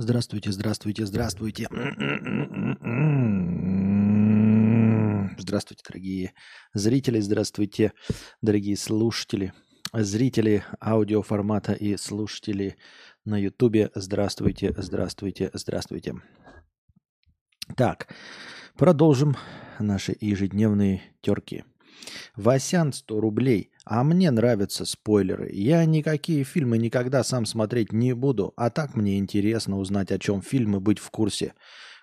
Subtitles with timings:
[0.00, 1.66] Здравствуйте, здравствуйте, здравствуйте.
[5.36, 6.34] Здравствуйте, дорогие
[6.72, 7.92] зрители, здравствуйте,
[8.40, 9.52] дорогие слушатели,
[9.92, 12.76] зрители аудиоформата и слушатели
[13.24, 13.90] на Ютубе.
[13.96, 16.14] Здравствуйте, здравствуйте, здравствуйте.
[17.76, 18.14] Так,
[18.76, 19.34] продолжим
[19.80, 21.64] наши ежедневные терки.
[22.36, 23.72] Васян 100 рублей.
[23.90, 25.48] А мне нравятся спойлеры.
[25.50, 28.52] Я никакие фильмы никогда сам смотреть не буду.
[28.54, 31.54] А так мне интересно узнать, о чем фильм и быть в курсе.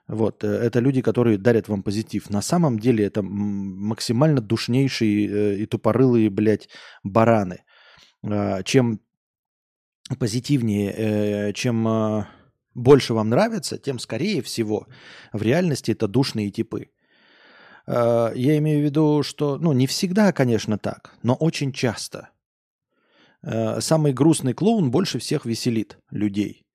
[0.07, 2.29] Вот, э, это люди, которые дарят вам позитив.
[2.29, 6.69] На самом деле это максимально душнейшие и тупорылые, блядь,
[7.03, 7.65] бараны.
[8.65, 8.99] Чем
[10.15, 12.25] позитивнее, э, чем э,
[12.73, 14.87] больше вам нравится, тем скорее всего
[15.33, 16.89] в реальности это душные типы.
[17.87, 22.29] Э, я имею в виду, что, ну, не всегда, конечно, так, но очень часто.
[23.79, 26.65] Самый грустный клоун больше всех веселит людей.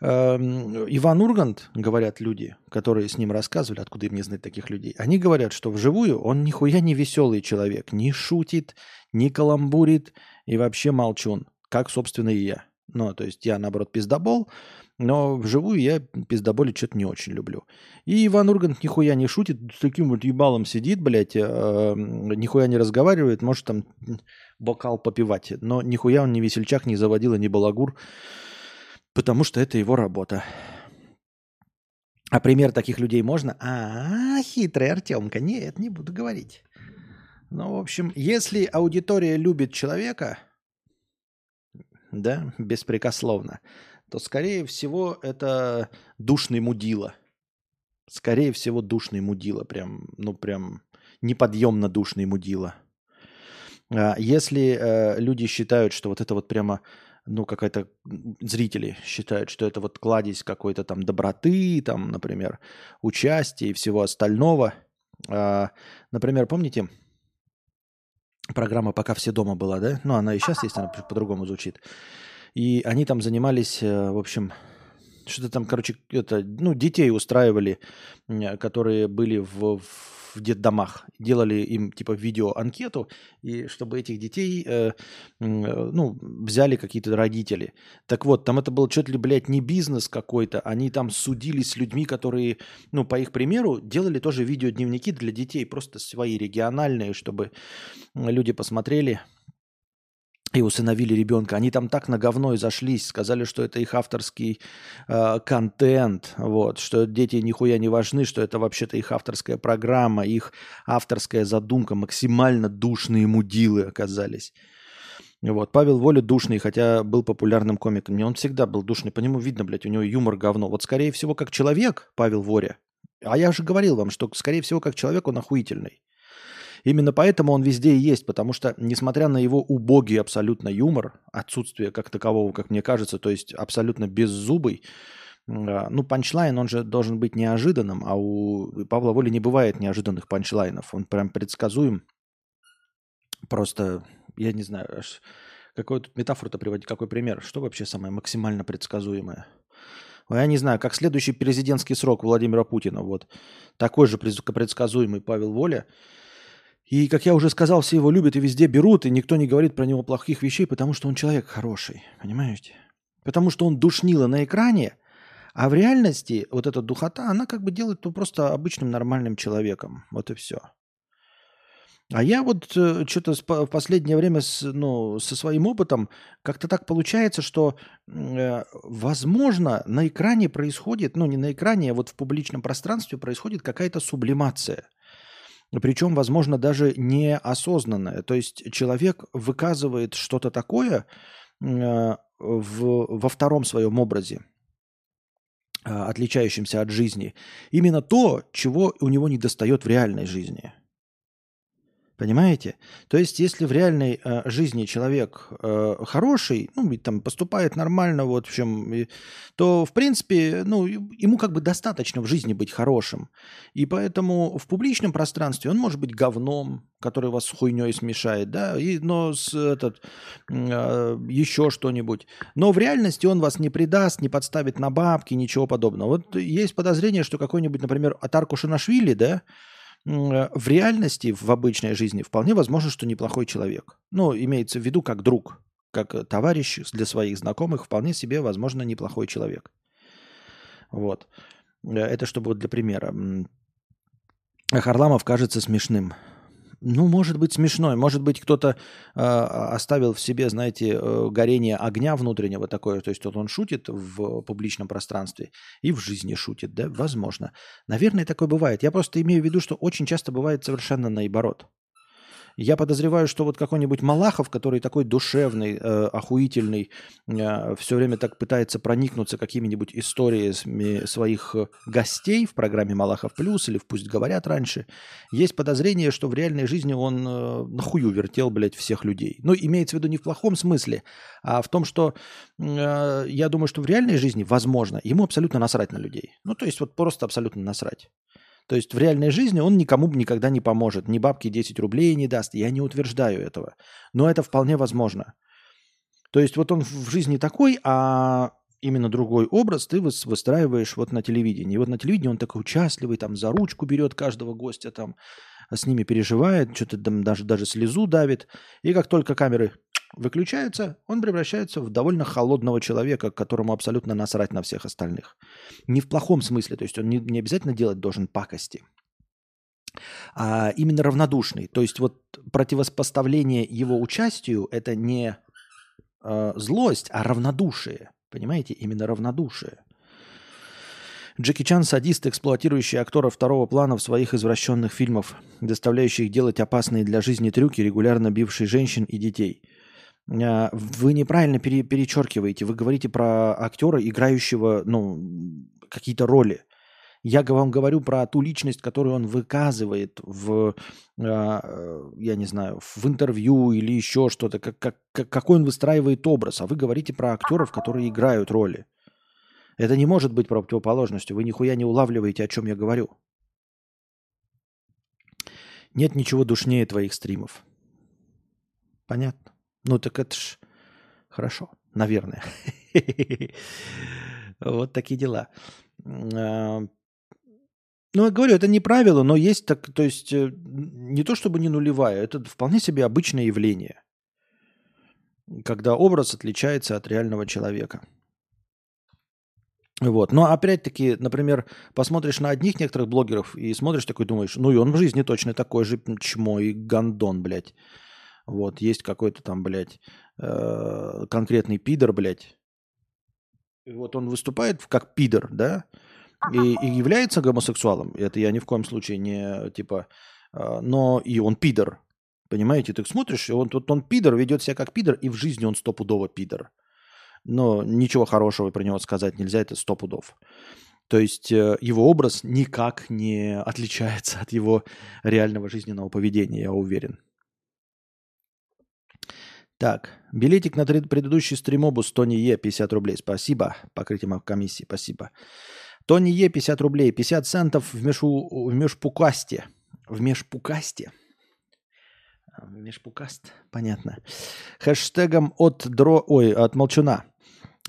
[0.00, 5.16] Иван Ургант, говорят люди, которые с ним рассказывали, откуда им не знать таких людей, они
[5.16, 8.74] говорят, что вживую он нихуя не веселый человек, не шутит,
[9.12, 10.12] не каламбурит
[10.44, 12.64] и вообще молчун как, собственно, и я.
[12.92, 14.48] Ну, то есть я, наоборот, пиздобол,
[14.98, 17.64] но вживую я пиздоболить что-то не очень люблю.
[18.04, 22.78] И Иван Ургант нихуя не шутит, с таким вот ебалом сидит, блядь, э, нихуя не
[22.78, 23.84] разговаривает, может там
[24.58, 27.96] бокал попивать, но нихуя он не весельчак, не заводил, не балагур,
[29.12, 30.44] потому что это его работа.
[32.30, 33.56] А пример таких людей можно?
[33.60, 35.38] А, хитрый Артемка.
[35.38, 36.64] Нет, не буду говорить.
[37.50, 40.38] Ну, в общем, если аудитория любит человека,
[42.22, 43.60] да, беспрекословно,
[44.10, 47.14] то, скорее всего, это душный мудила.
[48.08, 49.64] Скорее всего, душный мудила.
[49.64, 50.82] Прям, ну, прям
[51.22, 52.74] неподъемно душный мудила.
[53.90, 56.80] А если э, люди считают, что вот это вот прямо,
[57.24, 57.88] ну, какая-то...
[58.40, 62.60] Зрители считают, что это вот кладезь какой-то там доброты, там, например,
[63.02, 64.74] участия и всего остального.
[65.28, 65.68] Э,
[66.12, 66.88] например, помните,
[68.54, 70.00] программа «Пока все дома» была, да?
[70.04, 71.80] Ну, она и сейчас есть, она по-другому звучит.
[72.54, 74.52] И они там занимались, э, в общем,
[75.26, 77.78] что-то там, короче, это, ну, детей устраивали,
[78.58, 81.06] которые были в, в детдомах.
[81.18, 83.08] Делали им, типа, видео-анкету,
[83.42, 84.92] и чтобы этих детей, э, э,
[85.40, 87.72] ну, взяли какие-то родители.
[88.06, 90.60] Так вот, там это был что-то ли, блядь, не бизнес какой-то.
[90.60, 92.58] Они там судились с людьми, которые,
[92.92, 97.50] ну, по их примеру, делали тоже видеодневники для детей, просто свои региональные, чтобы
[98.14, 99.20] люди посмотрели,
[100.58, 101.56] и усыновили ребенка.
[101.56, 104.60] Они там так на говно и зашлись, сказали, что это их авторский
[105.08, 110.52] э, контент, вот, что дети нихуя не важны, что это вообще-то их авторская программа, их
[110.86, 114.52] авторская задумка, максимально душные мудилы оказались.
[115.42, 115.70] Вот.
[115.72, 118.14] Павел Воля душный, хотя был популярным комиком.
[118.14, 119.12] Мне он всегда был душный.
[119.12, 120.68] По нему видно, блядь, у него юмор говно.
[120.68, 122.78] Вот, скорее всего, как человек, Павел Воря.
[123.24, 126.02] А я же говорил вам, что, скорее всего, как человек он охуительный.
[126.86, 131.90] Именно поэтому он везде и есть, потому что, несмотря на его убогий абсолютно юмор, отсутствие
[131.90, 134.82] как такового, как мне кажется, то есть абсолютно беззубый,
[135.48, 140.28] а, ну, панчлайн, он же должен быть неожиданным, а у Павла Воли не бывает неожиданных
[140.28, 140.94] панчлайнов.
[140.94, 142.04] Он прям предсказуем
[143.48, 144.02] Просто,
[144.36, 145.20] я не знаю, аж
[145.74, 147.42] какую тут метафору-то приводить, какой пример?
[147.42, 149.46] Что вообще самое максимально предсказуемое?
[150.30, 153.02] Я не знаю, как следующий президентский срок Владимира Путина.
[153.02, 153.28] Вот
[153.76, 155.86] такой же предсказуемый Павел Воля.
[156.86, 159.74] И, как я уже сказал, все его любят и везде берут, и никто не говорит
[159.74, 162.74] про него плохих вещей, потому что он человек хороший, понимаете?
[163.24, 164.96] Потому что он душнило на экране,
[165.52, 170.04] а в реальности вот эта духота, она как бы делает его просто обычным нормальным человеком.
[170.12, 170.60] Вот и все.
[172.12, 176.08] А я вот э, что-то в последнее время с, ну, со своим опытом
[176.42, 182.10] как-то так получается, что, э, возможно, на экране происходит, ну не на экране, а вот
[182.10, 184.86] в публичном пространстве происходит какая-то сублимация.
[185.72, 188.22] Причем, возможно, даже неосознанная.
[188.22, 191.06] То есть человек выказывает что-то такое
[191.60, 194.40] э, в, во втором своем образе,
[195.84, 197.34] э, отличающемся от жизни.
[197.70, 200.72] Именно то, чего у него не достает в реальной жизни–
[202.16, 202.76] Понимаете?
[203.08, 208.24] То есть, если в реальной э, жизни человек э, хороший, ну, ведь там поступает нормально,
[208.24, 209.06] вот в чем, и,
[209.54, 213.28] то, в принципе, ну, ему как бы достаточно в жизни быть хорошим.
[213.74, 218.78] И поэтому в публичном пространстве он может быть говном, который вас с хуйней смешает, да,
[218.78, 220.00] и, но с этот,
[220.50, 222.26] э, еще что-нибудь.
[222.54, 226.08] Но в реальности он вас не предаст, не подставит на бабки, ничего подобного.
[226.08, 229.42] Вот есть подозрение, что какой-нибудь, например, Атар Кушанашвили, да,
[230.06, 233.98] в реальности, в обычной жизни, вполне возможно, что неплохой человек.
[234.12, 235.60] Ну, имеется в виду как друг,
[235.90, 239.72] как товарищ для своих знакомых, вполне себе, возможно, неплохой человек.
[240.92, 241.26] Вот.
[241.84, 243.14] Э, это чтобы вот для примера.
[244.72, 246.14] Харламов кажется смешным
[246.86, 247.96] ну, может быть, смешной.
[247.96, 253.00] Может быть, кто-то э, оставил в себе, знаете, э, горение огня внутреннего такое.
[253.00, 255.50] То есть вот он шутит в публичном пространстве
[255.82, 256.88] и в жизни шутит, да?
[256.88, 257.52] Возможно.
[257.88, 258.84] Наверное, такое бывает.
[258.84, 261.66] Я просто имею в виду, что очень часто бывает совершенно наоборот.
[262.56, 266.90] Я подозреваю, что вот какой-нибудь Малахов, который такой душевный, э, охуительный,
[267.26, 273.76] э, все время так пытается проникнуться какими-нибудь историями своих гостей в программе Малахов Плюс или
[273.76, 274.86] в Пусть говорят раньше,
[275.32, 279.38] есть подозрение, что в реальной жизни он э, нахую вертел, блядь, всех людей.
[279.42, 281.02] Ну, имеется в виду не в плохом смысле,
[281.42, 282.14] а в том, что
[282.58, 286.32] э, я думаю, что в реальной жизни, возможно, ему абсолютно насрать на людей.
[286.44, 288.08] Ну, то есть вот просто абсолютно насрать.
[288.66, 291.08] То есть в реальной жизни он никому никогда не поможет.
[291.08, 292.54] Ни бабки 10 рублей не даст.
[292.54, 293.74] Я не утверждаю этого.
[294.12, 295.34] Но это вполне возможно.
[296.32, 301.22] То есть вот он в жизни такой, а именно другой образ ты выстраиваешь вот на
[301.22, 301.74] телевидении.
[301.74, 305.16] И вот на телевидении он такой участливый, там за ручку берет каждого гостя, там
[305.72, 308.48] с ними переживает, что-то там даже, даже слезу давит.
[308.82, 309.72] И как только камеры
[310.14, 315.36] выключаются, он превращается в довольно холодного человека, которому абсолютно насрать на всех остальных.
[315.86, 318.82] Не в плохом смысле, то есть он не, не обязательно делать должен пакости,
[320.34, 321.66] а именно равнодушный.
[321.68, 322.22] То есть вот
[322.52, 325.36] противопоставление его участию– это не
[326.22, 328.10] э, злость, а равнодушие.
[328.30, 328.74] Понимаете?
[328.74, 329.78] Именно равнодушие.
[331.38, 337.04] Джеки Чан– садист, эксплуатирующий актера второго плана в своих извращенных фильмах, заставляющий их делать опасные
[337.04, 339.62] для жизни трюки, регулярно бивший женщин и детей–
[340.72, 342.64] вы неправильно пере, перечеркиваете.
[342.64, 345.20] Вы говорите про актера, играющего ну,
[345.88, 346.62] какие-то роли.
[347.22, 350.76] Я вам говорю про ту личность, которую он выказывает в,
[351.20, 356.60] а, я не знаю, в интервью или еще что-то, как, как, какой он выстраивает образ.
[356.60, 358.86] А вы говорите про актеров, которые играют роли.
[359.76, 361.36] Это не может быть противоположностью.
[361.36, 363.10] Вы нихуя не улавливаете, о чем я говорю.
[365.94, 367.64] Нет ничего душнее твоих стримов.
[369.06, 369.55] Понятно?
[369.86, 370.58] Ну так это ж
[371.28, 372.42] хорошо, наверное.
[374.58, 375.48] Вот такие дела.
[376.02, 376.80] А,
[378.14, 381.58] ну, я говорю, это не правило, но есть так, то есть э, не то чтобы
[381.58, 384.02] не нулевая, это вполне себе обычное явление,
[385.62, 388.00] когда образ отличается от реального человека.
[390.00, 390.32] Вот.
[390.32, 394.92] Но опять-таки, например, посмотришь на одних некоторых блогеров и смотришь такой, думаешь, ну и он
[394.92, 397.74] в жизни точно такой же чмо и гандон, блядь.
[398.46, 400.00] Вот, есть какой-то там, блядь,
[400.38, 402.56] э, конкретный пидор, блядь.
[403.84, 405.84] И вот он выступает как пидор, да,
[406.52, 408.12] и, и является гомосексуалом.
[408.16, 410.06] Это я ни в коем случае не, типа,
[410.52, 412.00] э, но и он пидор.
[412.48, 415.64] Понимаете, ты смотришь, и он, вот он пидор, ведет себя как пидор, и в жизни
[415.64, 416.70] он стопудово пидор.
[417.44, 420.36] Но ничего хорошего про него сказать нельзя, это сто пудов.
[421.08, 424.84] То есть э, его образ никак не отличается от его
[425.22, 427.18] реального жизненного поведения, я уверен.
[429.78, 433.16] Так, билетик на предыдущий стримобус Тони Е 50 рублей.
[433.16, 433.76] Спасибо.
[433.94, 434.84] Покрытие комиссии.
[434.84, 435.30] Спасибо.
[436.06, 437.12] Тони Е 50 рублей.
[437.12, 439.66] 50 центов в, межу, в межпукасте.
[440.08, 441.12] В межпукасте.
[442.70, 444.16] Межпукаст, понятно.
[444.78, 446.24] Хэштегом от дро...
[446.26, 447.24] Ой, от молчуна.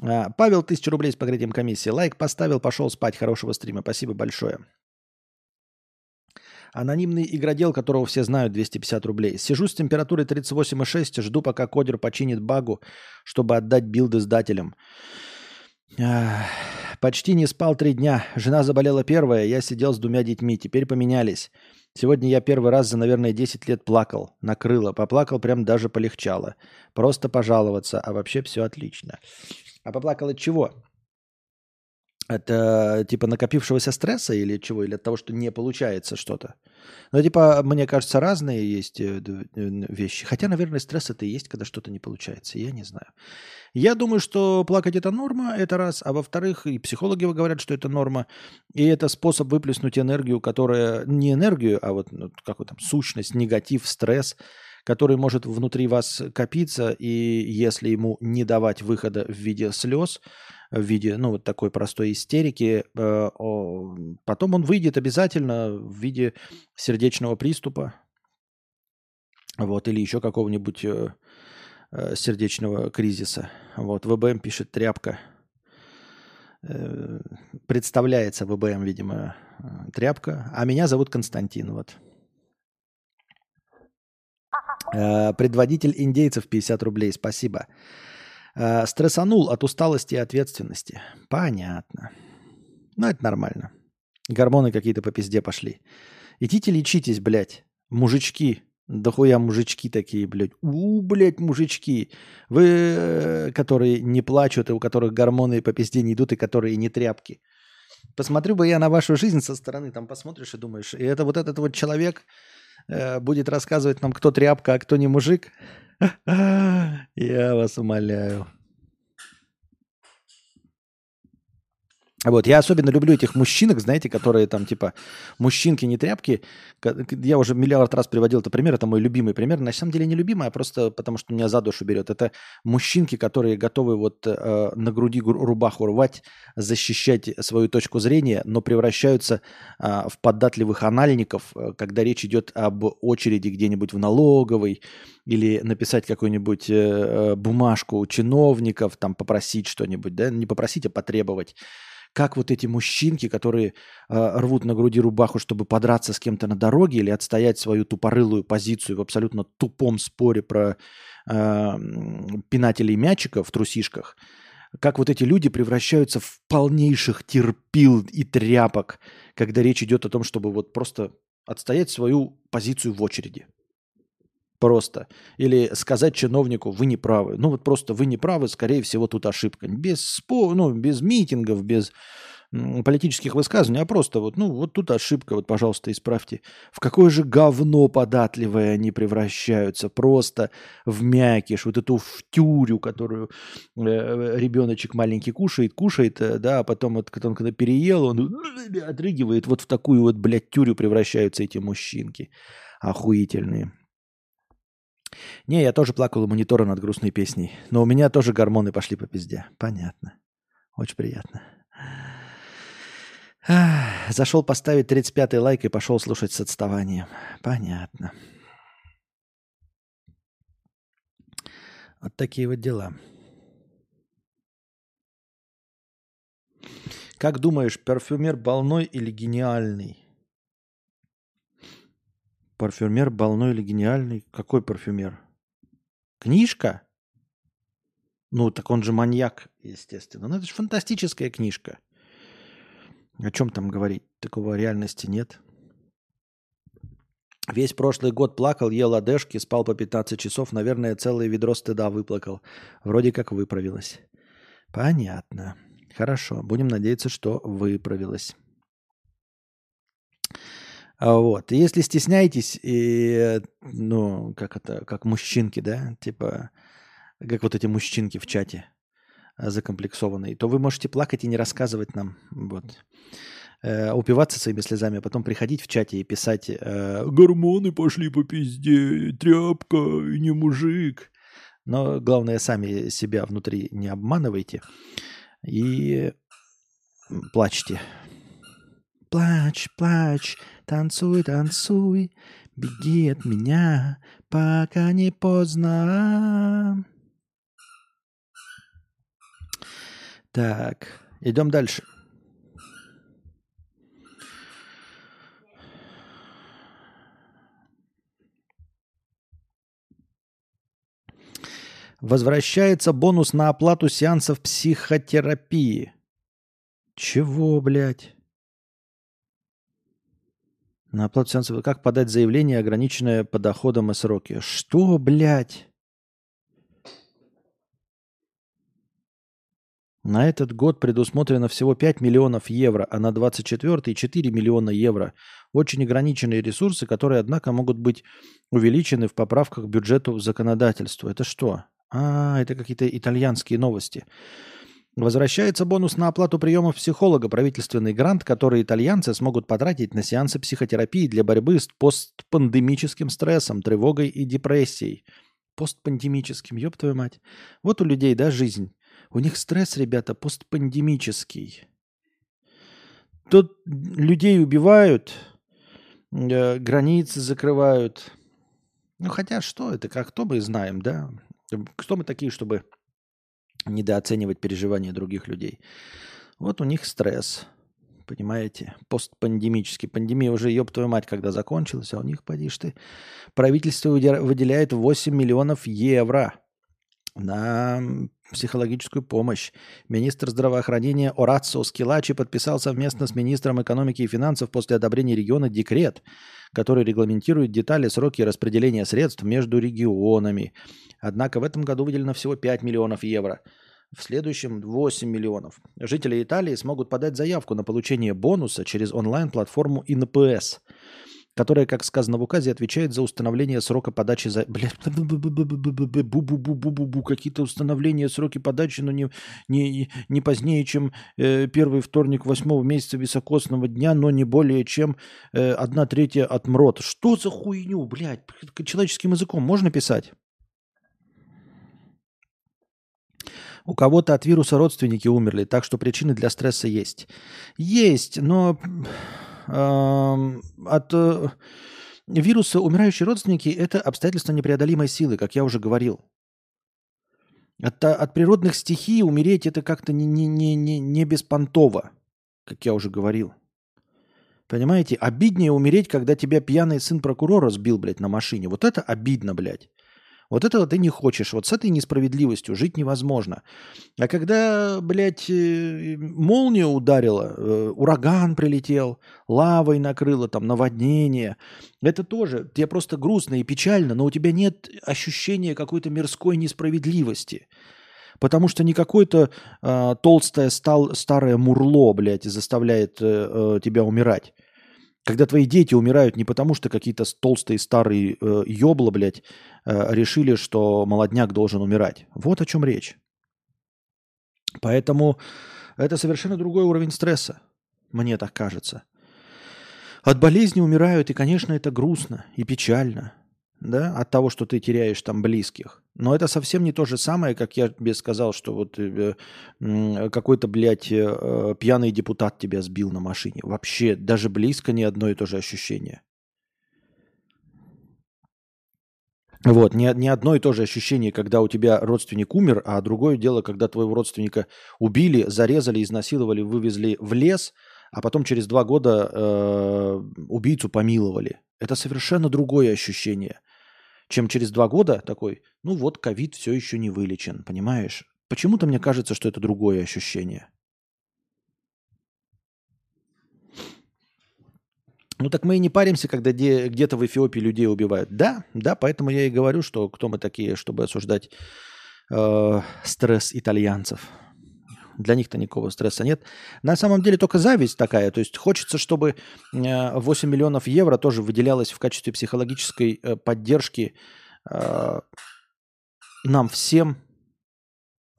[0.02, 1.90] А, Павел, тысячу рублей с покрытием комиссии.
[1.90, 3.18] Лайк поставил, пошел спать.
[3.18, 3.82] Хорошего стрима.
[3.82, 4.60] Спасибо большое.
[6.78, 9.40] Анонимный игродел, которого все знают, 250 рублей.
[9.40, 12.82] Сижу с температурой 38,6, жду, пока кодер починит багу,
[13.24, 14.76] чтобы отдать билд издателям.
[17.02, 18.26] Почти не спал три дня.
[18.36, 20.56] Жена заболела первая, я сидел с двумя детьми.
[20.56, 21.50] Теперь поменялись.
[21.96, 24.36] Сегодня я первый раз за, наверное, 10 лет плакал.
[24.42, 24.94] Накрыло.
[24.94, 26.58] Поплакал, прям даже полегчало.
[26.94, 29.18] Просто пожаловаться, а вообще все отлично.
[29.84, 30.76] А поплакал от чего?
[32.28, 34.84] От э, типа накопившегося стресса или чего?
[34.84, 36.56] Или от того, что не получается что-то?
[37.12, 39.22] Ну, типа, мне кажется, разные есть э,
[39.56, 40.26] вещи.
[40.26, 42.60] Хотя, наверное, стресс это и есть, когда что-то не получается.
[42.60, 43.08] Я не знаю.
[43.74, 46.02] Я думаю, что плакать это норма, это раз.
[46.04, 48.28] А во-вторых, и психологи говорят, что это норма.
[48.74, 51.06] И это способ выплеснуть энергию, которая...
[51.06, 54.36] Не энергию, а вот ну, какую там сущность, негатив, стресс,
[54.88, 56.92] который может внутри вас копиться.
[56.92, 60.22] И если ему не давать выхода в виде слез,
[60.72, 62.86] в виде, ну, вот такой простой истерики.
[62.98, 63.30] Э,
[64.24, 66.36] потом он выйдет обязательно в виде
[66.76, 67.96] сердечного приступа,
[69.58, 71.14] вот, или еще какого-нибудь э,
[71.92, 73.50] э, сердечного кризиса.
[73.76, 75.20] Вот, ВБМ пишет тряпка.
[77.68, 79.36] Представляется ВБМ, видимо,
[79.94, 80.50] тряпка.
[80.56, 81.98] А меня зовут Константин, вот.
[84.92, 87.68] Предводитель индейцев 50 рублей, спасибо.
[88.58, 91.02] Э, стрессанул от усталости и ответственности.
[91.30, 92.12] Понятно.
[92.96, 93.72] Ну, это нормально.
[94.30, 95.80] Гормоны какие-то по пизде пошли.
[96.40, 97.66] Идите лечитесь, блядь.
[97.90, 98.64] Мужички.
[98.88, 100.54] Да хуя мужички такие, блядь.
[100.62, 102.12] У, блядь, мужички.
[102.50, 106.78] Вы, э, которые не плачут, и у которых гормоны по пизде не идут, и которые
[106.78, 107.42] не тряпки.
[108.16, 111.38] Посмотрю бы я на вашу жизнь со стороны, там посмотришь и думаешь, и это вот
[111.38, 112.26] этот вот человек
[112.88, 115.52] э, будет рассказывать нам, кто тряпка, а кто не мужик.
[116.26, 118.48] Я вас умоляю.
[122.26, 124.94] Вот, я особенно люблю этих мужчинок, знаете, которые там типа
[125.38, 126.42] мужчинки не тряпки.
[127.12, 129.60] Я уже миллиард раз приводил это пример, это мой любимый пример.
[129.60, 132.10] На самом деле не любимый, а просто потому что меня за душу берет.
[132.10, 132.32] Это
[132.64, 136.24] мужчинки, которые готовы вот э, на груди рубаху рвать,
[136.56, 139.42] защищать свою точку зрения, но превращаются
[139.78, 144.82] э, в податливых анальников, э, когда речь идет об очереди где-нибудь в налоговой
[145.28, 151.56] или написать какую-нибудь э, э бумажку чиновников, там попросить что-нибудь, да, не попросить, а потребовать
[152.18, 153.76] как вот эти мужчинки, которые
[154.10, 158.44] э, рвут на груди рубаху, чтобы подраться с кем-то на дороге или отстоять свою тупорылую
[158.44, 160.78] позицию в абсолютно тупом споре про
[161.30, 161.78] э,
[162.50, 164.18] пинателей мячиков в трусишках,
[164.80, 169.00] как вот эти люди превращаются в полнейших терпил и тряпок,
[169.36, 171.12] когда речь идет о том, чтобы вот просто
[171.46, 173.46] отстоять свою позицию в очереди.
[174.60, 175.08] Просто.
[175.38, 177.36] Или сказать чиновнику, вы не правы.
[177.38, 179.68] Ну вот просто вы не правы, скорее всего, тут ошибка.
[179.68, 181.92] Без, спо, ну, без митингов, без
[182.86, 186.42] политических высказываний, а просто вот, ну, вот тут ошибка, вот, пожалуйста, исправьте.
[186.72, 190.50] В какое же говно податливое они превращаются, просто
[190.86, 193.30] в мякиш, вот эту втюрю, которую
[193.76, 198.34] э, ребеночек маленький кушает, кушает, э, да, а потом вот, он когда переел, он
[198.88, 202.30] отрыгивает, вот в такую вот, блядь, тюрю превращаются эти мужчинки
[202.80, 203.74] охуительные.
[205.48, 207.54] Не, я тоже плакал у монитора над грустной песней.
[207.72, 209.46] Но у меня тоже гормоны пошли по пизде.
[209.58, 210.14] Понятно.
[210.76, 211.42] Очень приятно.
[214.10, 217.06] Зашел поставить 35-й лайк и пошел слушать с отставанием.
[217.42, 218.12] Понятно.
[222.02, 222.94] Вот такие вот дела.
[227.18, 230.07] Как думаешь, парфюмер больной или гениальный?
[232.58, 234.26] Парфюмер больной или гениальный?
[234.32, 235.20] Какой парфюмер?
[236.20, 236.82] Книжка?
[238.32, 240.28] Ну, так он же маньяк, естественно.
[240.28, 241.78] Ну, это же фантастическая книжка.
[243.20, 244.04] О чем там говорить?
[244.20, 245.40] Такого реальности нет.
[247.54, 250.52] Весь прошлый год плакал, ел одежки, спал по 15 часов.
[250.52, 252.42] Наверное, целое ведро стыда выплакал.
[252.84, 254.00] Вроде как выправилась.
[254.74, 255.56] Понятно.
[255.96, 256.44] Хорошо.
[256.44, 258.36] Будем надеяться, что выправилась.
[260.98, 261.52] А вот.
[261.52, 266.50] Если стесняетесь, и, ну, как это, как мужчинки, да, типа,
[267.20, 268.66] как вот эти мужчинки в чате
[269.36, 272.84] а, закомплексованные, то вы можете плакать и не рассказывать нам, вот,
[273.62, 278.24] э, упиваться своими слезами, а потом приходить в чате и писать э, «Гормоны пошли по
[278.24, 281.12] пизде, тряпка, не мужик».
[281.66, 284.62] Но главное, сами себя внутри не обманывайте
[285.46, 286.14] и
[287.34, 287.82] плачьте.
[289.10, 290.38] Плачь, плачь,
[290.68, 292.12] танцуй, танцуй,
[292.58, 296.84] беги от меня, пока не поздно.
[300.32, 301.84] Так, идем дальше.
[312.02, 315.94] Возвращается бонус на оплату сеансов психотерапии.
[316.96, 318.17] Чего, блядь?
[320.92, 321.62] На оплату сеансов.
[321.64, 324.40] Как подать заявление, ограниченное по доходам и сроки?
[324.40, 325.68] Что, блядь?
[330.04, 335.14] На этот год предусмотрено всего 5 миллионов евро, а на 24 4 миллиона евро.
[335.52, 338.06] Очень ограниченные ресурсы, которые, однако, могут быть
[338.50, 341.10] увеличены в поправках к бюджету законодательства.
[341.10, 341.66] Это что?
[341.90, 344.06] А, это какие-то итальянские новости.
[344.98, 351.06] Возвращается бонус на оплату приемов психолога, правительственный грант, который итальянцы смогут потратить на сеансы психотерапии
[351.06, 355.06] для борьбы с постпандемическим стрессом, тревогой и депрессией.
[355.56, 357.22] Постпандемическим, ёб твою мать.
[357.62, 358.74] Вот у людей, да, жизнь.
[359.12, 361.68] У них стресс, ребята, постпандемический.
[363.30, 365.14] Тут людей убивают,
[366.12, 368.12] э, границы закрывают.
[368.98, 371.12] Ну, хотя что это, как то мы знаем, да?
[371.76, 372.64] Кто мы такие, чтобы
[373.70, 375.60] недооценивать переживания других людей?
[376.40, 377.46] Вот у них стресс,
[378.06, 379.90] понимаете, постпандемический.
[379.90, 382.74] Пандемия уже, ёб твою мать, когда закончилась, а у них, подишь ты,
[383.34, 386.34] правительство выделяет 8 миллионов евро
[387.20, 387.82] на
[388.32, 389.52] психологическую помощь.
[389.88, 396.04] Министр здравоохранения Орацио Скилачи подписал совместно с министром экономики и финансов после одобрения региона декрет,
[396.54, 400.54] который регламентирует детали, сроки распределения средств между регионами.
[401.00, 403.42] Однако в этом году выделено всего 5 миллионов евро.
[403.96, 405.62] В следующем 8 миллионов.
[405.80, 410.60] Жители Италии смогут подать заявку на получение бонуса через онлайн-платформу ИНПС–
[411.38, 414.44] которая, как сказано в указе, отвечает за установление срока подачи за...
[414.48, 414.74] Блядь,
[417.04, 419.10] какие-то установления сроки подачи, но не,
[419.48, 424.98] не, не позднее, чем э, первый вторник восьмого месяца високосного дня, но не более, чем
[425.32, 426.80] э, одна третья от МРОТ.
[426.80, 428.22] Что за хуйню, блядь?
[428.66, 430.12] Человеческим языком можно писать?
[433.64, 437.08] У кого-то от вируса родственники умерли, так что причины для стресса есть.
[437.58, 438.58] Есть, но
[439.48, 441.30] от э,
[442.08, 446.02] вируса умирающие родственники– это обстоятельство непреодолимой силы, как я уже говорил.
[447.62, 451.92] От, от природных стихий умереть– это как-то не, не, не, не, не беспонтово,
[452.46, 453.34] как я уже говорил.
[454.48, 454.96] Понимаете?
[454.96, 458.48] Обиднее умереть, когда тебя пьяный сын прокурора сбил, блядь, на машине.
[458.48, 459.70] Вот это обидно, блядь.
[460.30, 461.34] Вот этого ты не хочешь.
[461.34, 463.44] Вот с этой несправедливостью жить невозможно.
[463.98, 471.38] А когда, блядь, э, молния ударила, э, ураган прилетел, лавой накрыло, там, наводнение,
[471.82, 477.48] это тоже, тебе просто грустно и печально, но у тебя нет ощущения какой-то мирской несправедливости.
[478.20, 479.30] Потому что не какое-то
[479.62, 483.06] э, толстое стал, старое мурло, блядь, заставляет э,
[483.58, 484.34] э, тебя умирать.
[485.08, 489.24] Когда твои дети умирают не потому, что какие-то толстые старые э, ёбла, блядь,
[489.64, 492.06] э, решили, что молодняк должен умирать.
[492.14, 492.98] Вот о чем речь.
[494.60, 495.18] Поэтому
[495.78, 497.40] это совершенно другой уровень стресса,
[497.94, 498.84] мне так кажется.
[500.04, 503.14] От болезни умирают, и, конечно, это грустно и печально
[503.60, 505.82] да, от того, что ты теряешь там близких.
[505.96, 509.16] Но это совсем не то же самое, как я тебе сказал, что вот э,
[509.60, 513.42] какой-то, блядь, э, пьяный депутат тебя сбил на машине.
[513.44, 516.02] Вообще, даже близко не одно и то же ощущение.
[519.44, 523.18] Вот, не, не одно и то же ощущение, когда у тебя родственник умер, а другое
[523.18, 524.48] дело, когда твоего родственника
[524.80, 527.54] убили, зарезали, изнасиловали, вывезли в лес,
[527.92, 531.40] а потом через два года э, убийцу помиловали.
[531.60, 533.40] Это совершенно другое ощущение
[534.08, 538.06] чем через два года такой, ну вот, ковид все еще не вылечен, понимаешь?
[538.30, 540.50] Почему-то мне кажется, что это другое ощущение.
[545.20, 548.10] Ну так мы и не паримся, когда где- где-то в Эфиопии людей убивают.
[548.12, 551.30] Да, да, поэтому я и говорю, что кто мы такие, чтобы осуждать
[552.12, 554.08] э, стресс итальянцев.
[554.98, 556.24] Для них-то никакого стресса нет.
[556.64, 558.12] На самом деле только зависть такая.
[558.12, 559.16] То есть хочется, чтобы
[559.52, 563.94] 8 э, миллионов евро тоже выделялось в качестве психологической э, поддержки
[564.50, 565.00] э,
[566.24, 566.98] нам всем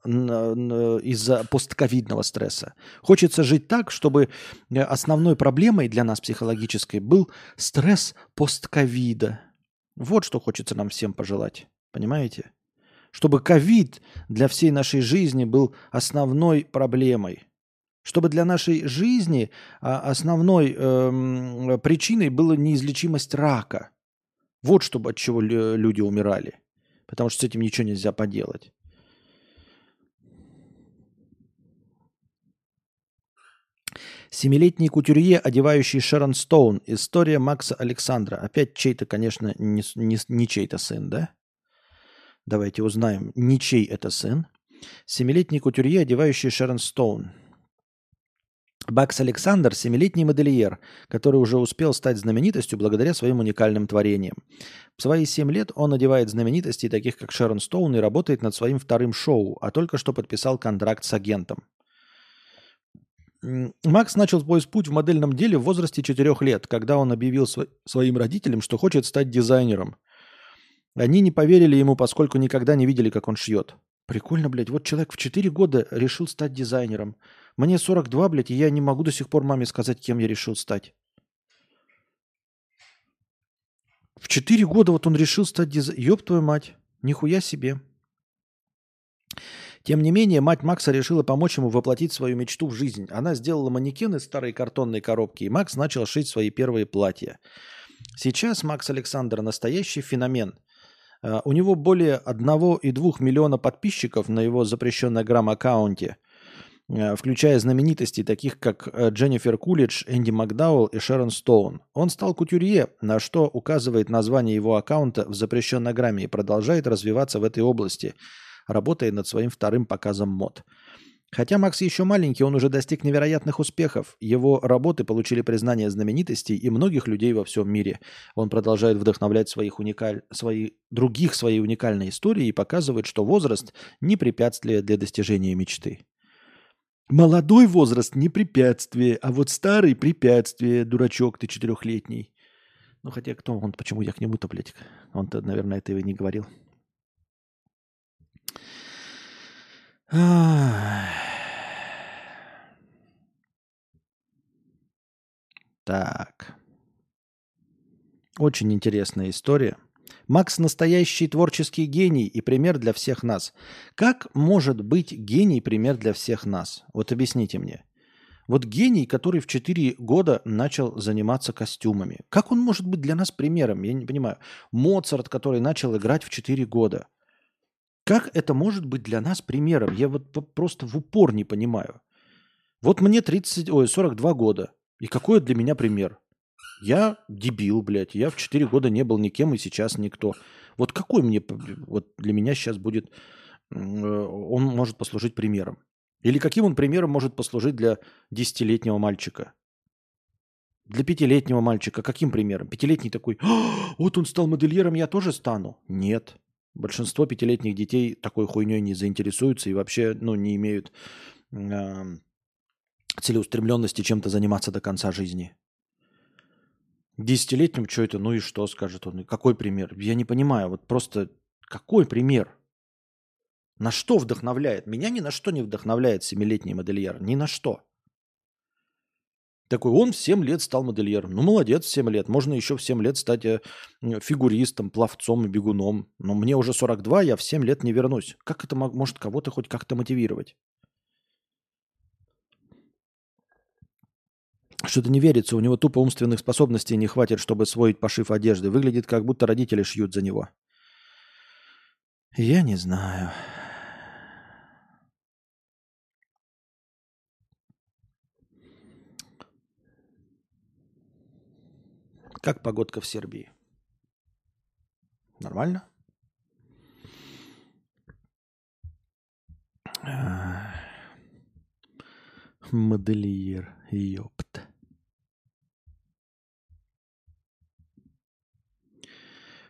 [0.05, 2.73] из-за постковидного стресса.
[3.01, 4.29] Хочется жить так, чтобы
[4.73, 9.41] основной проблемой для нас психологической был стресс постковида.
[9.97, 11.67] Вот что хочется нам всем пожелать.
[11.91, 12.51] Понимаете?
[13.11, 17.43] Чтобы ковид для всей нашей жизни был основной проблемой.
[18.01, 23.89] Чтобы для нашей жизни а, основной э, причиной была неизлечимость рака.
[24.61, 26.55] Вот чтобы от чего люди умирали.
[27.05, 28.71] Потому что с этим ничего нельзя поделать.
[34.31, 36.81] Семилетний кутюрье, одевающий Шерон Стоун.
[36.85, 38.35] История Макса Александра.
[38.35, 41.33] Опять чей-то, конечно, не, не, не чей-то сын, да?
[42.49, 44.47] Давайте узнаем, не чей это сын.
[45.05, 47.29] Семилетний кутюрье, одевающий Шерон Стоун.
[48.87, 54.33] Бакс Александр– семилетний модельер, который уже успел стать знаменитостью благодаря своим уникальным творениям.
[54.97, 58.79] В свои семь лет он одевает знаменитостей, таких как Шерон Стоун, и работает над своим
[58.79, 61.59] вторым шоу, а только что подписал контракт с агентом.
[63.41, 67.69] Макс начал свой путь в модельном деле в возрасте 4 лет, когда он объявил сво-
[67.85, 69.97] своим родителям, что хочет стать дизайнером.
[70.95, 73.75] Они не поверили ему, поскольку никогда не видели, как он шьет.
[74.05, 74.69] Прикольно, блядь.
[74.69, 77.15] Вот человек в 4 года решил стать дизайнером.
[77.57, 80.55] Мне 42, блядь, и я не могу до сих пор маме сказать, кем я решил
[80.55, 80.93] стать.
[84.19, 86.05] В 4 года вот он решил стать дизайнером.
[86.11, 86.75] Ёб твою мать.
[87.01, 87.79] Нихуя себе.
[89.83, 93.07] Тем не менее, мать Макса решила помочь ему воплотить свою мечту в жизнь.
[93.11, 97.39] Она сделала манекен из старой картонной коробки, и Макс начал шить свои первые платья.
[98.17, 100.55] Сейчас Макс Александр настоящий феномен.
[101.21, 106.17] А, у него более 1,2 миллиона подписчиков на его запрещенном грамм-аккаунте,
[106.89, 111.81] а, включая знаменитости, таких как э, Дженнифер Кулидж, Энди Макдауэлл и Шерон Стоун.
[111.93, 117.39] Он стал кутюрье, на что указывает название его аккаунта в запрещенной грамме и продолжает развиваться
[117.39, 118.13] в этой области–
[118.69, 120.63] работая над своим вторым показом мод.
[121.31, 124.17] Хотя Макс еще маленький, он уже достиг невероятных успехов.
[124.19, 127.99] Его работы получили признание знаменитостей и многих людей во всем мире.
[128.33, 130.23] Он продолжает вдохновлять своих уникаль...
[130.31, 130.71] свои...
[130.89, 135.99] других своей уникальной историей и показывает, что возраст не препятствие для достижения мечты.
[137.09, 142.31] Молодой возраст не препятствие, а вот старый препятствие, дурачок ты четырехлетний.
[143.03, 144.73] Ну хотя кто он, почему я к нему-то, блядь,
[145.13, 146.45] он-то, наверное, этого и не говорил.
[155.89, 156.55] Так.
[158.37, 159.75] Очень интересная история.
[160.27, 163.55] Макс настоящий творческий гений и пример для всех нас.
[163.95, 166.83] Как может быть гений пример для всех нас?
[166.93, 167.85] Вот объясните мне.
[168.47, 172.19] Вот гений, который в 4 года начал заниматься костюмами.
[172.29, 173.81] Как он может быть для нас примером?
[173.81, 174.37] Я не понимаю.
[174.71, 177.07] Моцарт, который начал играть в 4 года.
[178.03, 179.95] Как это может быть для нас примером?
[179.95, 181.99] Я вот просто в упор не понимаю.
[182.83, 184.71] Вот мне 30, ой, 42 года.
[184.99, 186.19] И какой для меня пример?
[186.81, 188.15] Я дебил, блядь.
[188.15, 190.33] Я в 4 года не был никем и сейчас никто.
[190.77, 191.43] Вот какой мне,
[191.87, 193.11] вот для меня сейчас будет,
[193.71, 195.77] э, он может послужить примером?
[196.21, 197.97] Или каким он примером может послужить для
[198.31, 199.53] десятилетнего мальчика?
[200.85, 202.67] Для пятилетнего мальчика каким примером?
[202.67, 205.77] Пятилетний такой, «А, вот он стал модельером, я тоже стану.
[205.87, 206.35] Нет.
[206.73, 210.91] Большинство пятилетних детей такой хуйней не заинтересуются и вообще ну, не имеют
[211.51, 212.05] э,
[213.21, 215.55] целеустремленности чем-то заниматься до конца жизни.
[217.17, 218.19] Десятилетним что это?
[218.19, 219.25] Ну и что, скажет он.
[219.25, 219.93] Какой пример?
[219.97, 220.69] Я не понимаю.
[220.69, 221.29] Вот просто
[221.61, 222.55] какой пример?
[223.77, 224.87] На что вдохновляет?
[224.87, 227.21] Меня ни на что не вдохновляет семилетний модельер.
[227.21, 227.81] Ни на что.
[229.69, 231.31] Такой, он в 7 лет стал модельером.
[231.31, 232.27] Ну, молодец, в 7 лет.
[232.27, 233.61] Можно еще в 7 лет стать э,
[234.01, 236.11] фигуристом, пловцом и бегуном.
[236.17, 238.35] Но мне уже 42, я в 7 лет не вернусь.
[238.43, 240.55] Как это может кого-то хоть как-то мотивировать?
[244.89, 248.71] Что-то не верится, у него тупо умственных способностей не хватит, чтобы освоить пошив одежды.
[248.71, 250.49] Выглядит, как будто родители шьют за него.
[252.35, 253.29] Я не знаю.
[262.41, 263.51] Как погодка в Сербии?
[265.39, 265.87] Нормально?
[272.71, 274.68] Модельер, ёпт.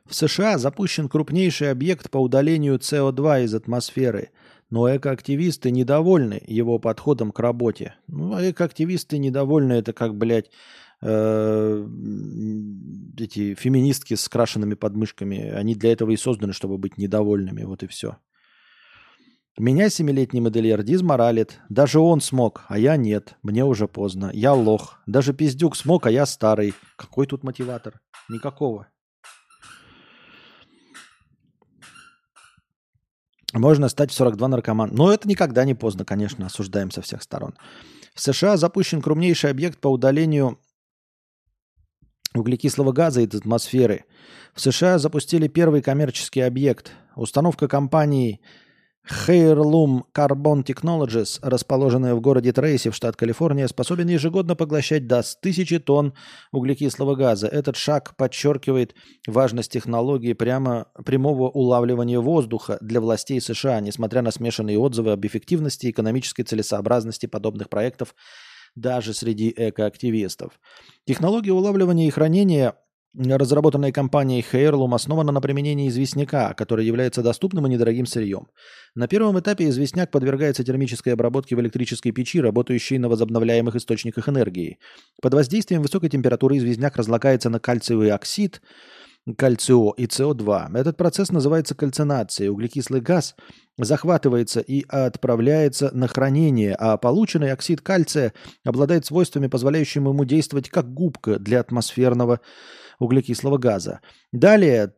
[0.10, 4.32] В США запущен крупнейший объект по удалению СО2 из атмосферы,
[4.72, 7.94] но экоактивисты недовольны его подходом к работе.
[8.08, 10.50] Ну, а экоактивисты недовольны, это как, блядь,
[11.04, 11.88] э,
[13.20, 17.88] эти феминистки с крашенными подмышками, они для этого и созданы, чтобы быть недовольными, вот и
[17.88, 18.18] все.
[19.60, 21.60] Меня семилетний модельер дизморалит.
[21.70, 23.36] Даже он смог, а я нет.
[23.44, 24.32] Мне уже поздно.
[24.34, 25.02] Я лох.
[25.06, 26.74] Даже пиздюк смог, а я старый.
[26.96, 28.00] Какой тут мотиватор?
[28.30, 28.88] Никакого.
[33.54, 34.92] Можно стать в 42 наркоман.
[34.94, 37.56] Но это никогда не поздно, конечно, осуждаем со всех сторон.
[38.14, 40.60] В США запущен крупнейший объект по удалению
[42.36, 44.06] углекислого газа из атмосферы.
[44.54, 46.92] В США запустили первый коммерческий объект.
[47.16, 48.42] Установка компании
[49.08, 55.80] Heirloom Carbon Technologies, расположенная в городе Трейси в штат Калифорния, способен ежегодно поглощать до 1000
[55.80, 56.14] тонн
[56.52, 57.48] углекислого газа.
[57.48, 58.94] Этот шаг подчеркивает
[59.28, 65.88] важность технологии прямо, прямого улавливания воздуха для властей США, несмотря на смешанные отзывы об эффективности
[65.88, 68.14] и экономической целесообразности подобных проектов
[68.76, 70.60] даже среди экоактивистов.
[71.06, 72.76] Технология улавливания и хранения
[73.16, 78.48] разработанная компанией Heirloom, основана на применении известняка, который является доступным и недорогим сырьем.
[78.96, 84.80] На первом этапе известняк подвергается термической обработке в электрической печи, работающей на возобновляемых источниках энергии.
[85.22, 88.62] Под воздействием высокой температуры известняк разлагается на кальциевый оксид,
[89.38, 90.78] кальцио и СО2.
[90.78, 92.50] Этот процесс называется кальцинацией.
[92.50, 93.36] Углекислый газ
[93.78, 98.34] захватывается и отправляется на хранение, а полученный оксид кальция
[98.66, 102.40] обладает свойствами, позволяющими ему действовать как губка для атмосферного
[103.00, 104.02] углекислого газа.
[104.32, 104.94] Далее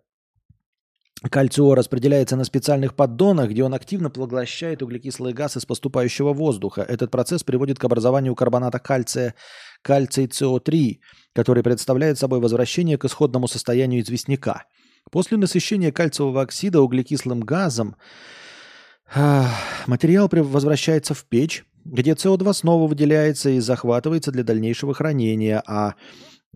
[1.30, 6.82] Кальцио распределяется на специальных поддонах, где он активно поглощает углекислый газ из поступающего воздуха.
[6.82, 9.36] Этот процесс приводит к образованию карбоната кальция
[9.84, 10.98] кальций СО3,
[11.34, 14.64] который представляет собой возвращение к исходному состоянию известняка.
[15.12, 17.96] После насыщения кальциевого оксида углекислым газом
[19.86, 25.94] материал возвращается в печь, где СО2 снова выделяется и захватывается для дальнейшего хранения, а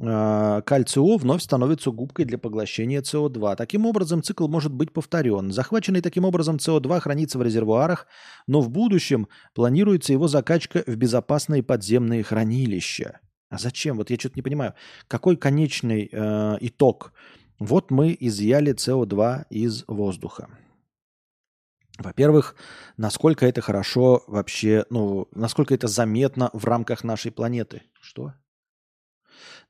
[0.01, 3.55] а, кальцио вновь становится губкой для поглощения СО2.
[3.55, 5.51] Таким образом, цикл может быть повторен.
[5.51, 8.07] Захваченный таким образом СО2 хранится в резервуарах,
[8.47, 13.19] но в будущем планируется его закачка в безопасные подземные хранилища.
[13.49, 13.97] А зачем?
[13.97, 14.73] Вот я что-то не понимаю.
[15.07, 17.13] Какой конечный э, итог?
[17.57, 20.49] Вот мы изъяли СО2 из воздуха.
[21.97, 22.55] Во-первых,
[22.97, 27.83] насколько это хорошо вообще, ну, насколько это заметно в рамках нашей планеты.
[28.01, 28.33] Что?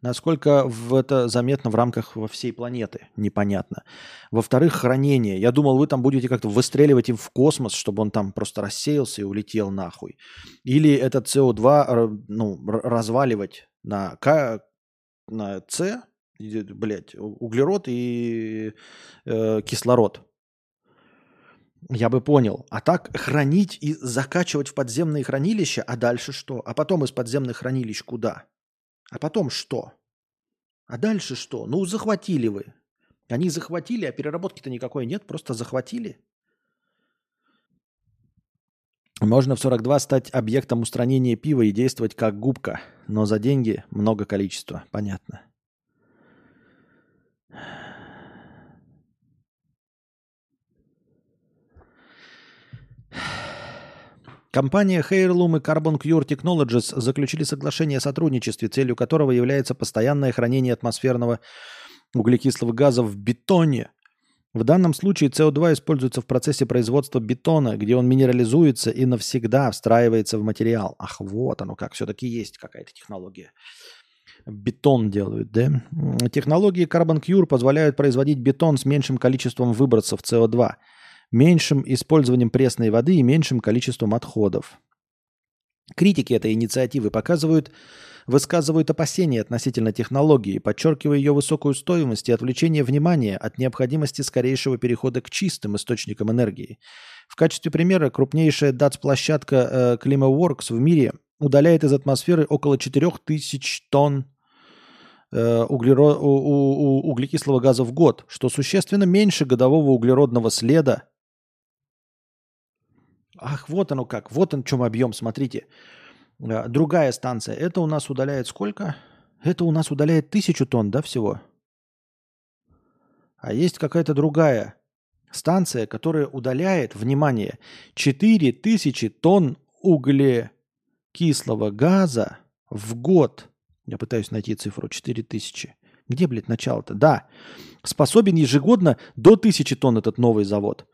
[0.01, 3.83] Насколько в это заметно в рамках во всей планеты, непонятно.
[4.31, 5.39] Во-вторых, хранение.
[5.39, 9.21] Я думал, вы там будете как-то выстреливать им в космос, чтобы он там просто рассеялся
[9.21, 10.17] и улетел нахуй.
[10.63, 14.61] Или этот СО2 ну, разваливать на, К,
[15.27, 16.03] на С,
[16.39, 18.73] блядь, углерод и
[19.25, 20.21] э, кислород.
[21.89, 22.65] Я бы понял.
[22.69, 26.61] А так хранить и закачивать в подземные хранилища, а дальше что?
[26.65, 28.45] А потом из подземных хранилищ куда?
[29.11, 29.93] А потом что?
[30.87, 31.65] А дальше что?
[31.65, 32.73] Ну, захватили вы.
[33.27, 36.19] Они захватили, а переработки-то никакой нет, просто захватили.
[39.21, 44.25] Можно в 42 стать объектом устранения пива и действовать как губка, но за деньги много
[44.25, 45.41] количества, понятно.
[54.55, 60.71] Компания Heirloom и Carbon Cure Technologies заключили соглашение о сотрудничестве, целью которого является постоянное хранение
[60.71, 61.41] атмосферного
[62.15, 63.91] углекислого газа в бетоне.
[64.53, 70.37] В данном случае СО2 используется в процессе производства бетона, где он минерализуется и навсегда встраивается
[70.37, 70.95] в материал.
[70.99, 73.51] Ах, вот оно как, все-таки есть какая-то технология.
[74.45, 75.83] Бетон делают, да?
[76.31, 80.75] Технологии Carbon Cure позволяют производить бетон с меньшим количеством выбросов СО2–
[81.31, 84.79] меньшим использованием пресной воды и меньшим количеством отходов.
[85.95, 87.71] Критики этой инициативы показывают,
[88.25, 95.21] высказывают опасения относительно технологии, подчеркивая ее высокую стоимость и отвлечение внимания от необходимости скорейшего перехода
[95.21, 96.79] к чистым источникам энергии.
[97.27, 104.25] В качестве примера крупнейшая DATS-площадка э, ClimaWorks в мире удаляет из атмосферы около 4000 тонн
[105.31, 106.15] э, углеро...
[106.15, 111.09] углекислого газа в год, что существенно меньше годового углеродного следа
[113.37, 115.67] Ах, вот оно как, вот он в чем объем, смотрите.
[116.39, 118.95] Э, другая станция, это у нас удаляет сколько?
[119.43, 121.41] Это у нас удаляет тысячу тонн, да, всего?
[123.37, 124.75] А есть какая-то другая
[125.31, 127.59] станция, которая удаляет, внимание,
[127.93, 133.49] 4000 тонн углекислого газа в год.
[133.85, 135.75] Я пытаюсь найти цифру 4000.
[136.07, 136.93] Где, блядь, начало-то?
[136.93, 137.27] Да.
[137.83, 140.85] Способен ежегодно до 1000 тонн этот новый завод.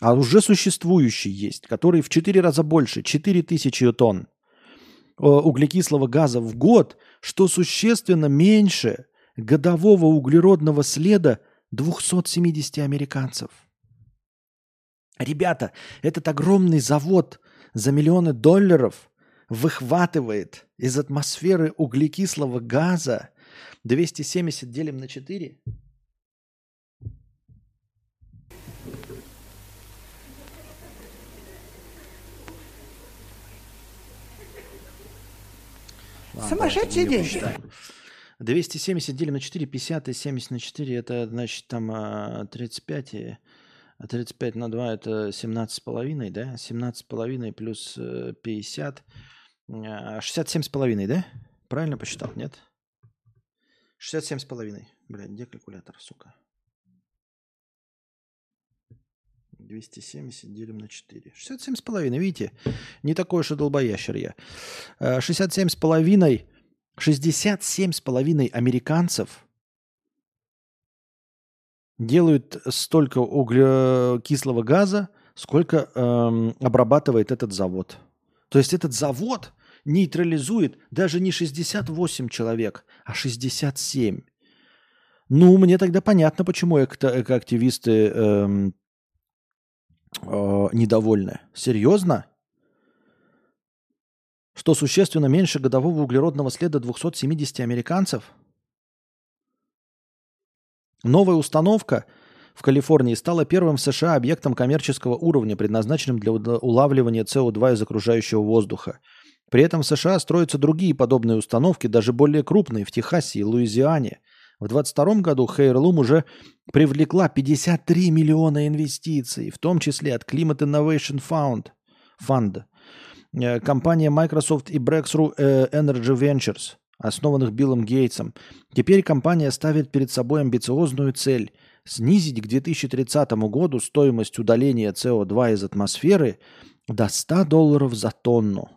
[0.00, 4.28] А уже существующий есть, который в 4 раза больше, 4000 тонн
[5.18, 13.50] э, углекислого газа в год, что существенно меньше годового углеродного следа 270 американцев.
[15.18, 17.38] Ребята, этот огромный завод
[17.74, 19.10] за миллионы долларов
[19.50, 23.30] выхватывает из атмосферы углекислого газа
[23.84, 25.58] 270 делим на 4–
[36.48, 37.40] Сумасшедший деньги.
[38.38, 43.36] 270 делим на 4, 50 и 70 на 4, это значит там 35, и
[44.08, 46.54] 35 на 2 это 17,5, да?
[46.54, 47.94] 17,5 плюс
[48.42, 49.04] 50,
[49.68, 51.26] 67,5, да?
[51.68, 52.58] Правильно посчитал, нет?
[54.00, 54.84] 67,5.
[55.08, 56.34] Блядь, где калькулятор, сука?
[59.70, 61.32] 270 делим на 4.
[61.32, 62.50] 67,5, видите?
[63.04, 64.34] Не такой уж и долбоящер я.
[65.00, 66.44] 67,5
[66.98, 69.46] 67,5 американцев
[71.98, 77.96] делают столько углекислого газа, сколько эм, обрабатывает этот завод.
[78.48, 79.52] То есть этот завод
[79.84, 84.20] нейтрализует даже не 68 человек, а 67.
[85.28, 88.74] Ну, мне тогда понятно, почему экоактивисты эм,
[90.22, 91.40] э, недовольны.
[91.54, 92.26] Серьезно?
[94.60, 98.30] что существенно меньше годового углеродного следа 270 американцев?
[101.02, 102.04] Новая установка
[102.54, 108.42] в Калифорнии стала первым в США объектом коммерческого уровня, предназначенным для улавливания СО2 из окружающего
[108.42, 108.98] воздуха.
[109.50, 114.20] При этом в США строятся другие подобные установки, даже более крупные, в Техасе и Луизиане.
[114.60, 116.24] В 2022 году Хейрлум уже
[116.72, 121.68] привлекла 53 миллиона инвестиций, в том числе от Climate Innovation Fund,
[122.22, 122.62] Fund
[123.32, 128.34] Э, компания Microsoft и Breakthrough э, Energy Ventures, основанных Биллом Гейтсом.
[128.74, 131.52] Теперь компания ставит перед собой амбициозную цель–
[131.84, 136.38] снизить к 2030 году стоимость удаления СО2 из атмосферы
[136.88, 138.68] до 100 долларов за тонну,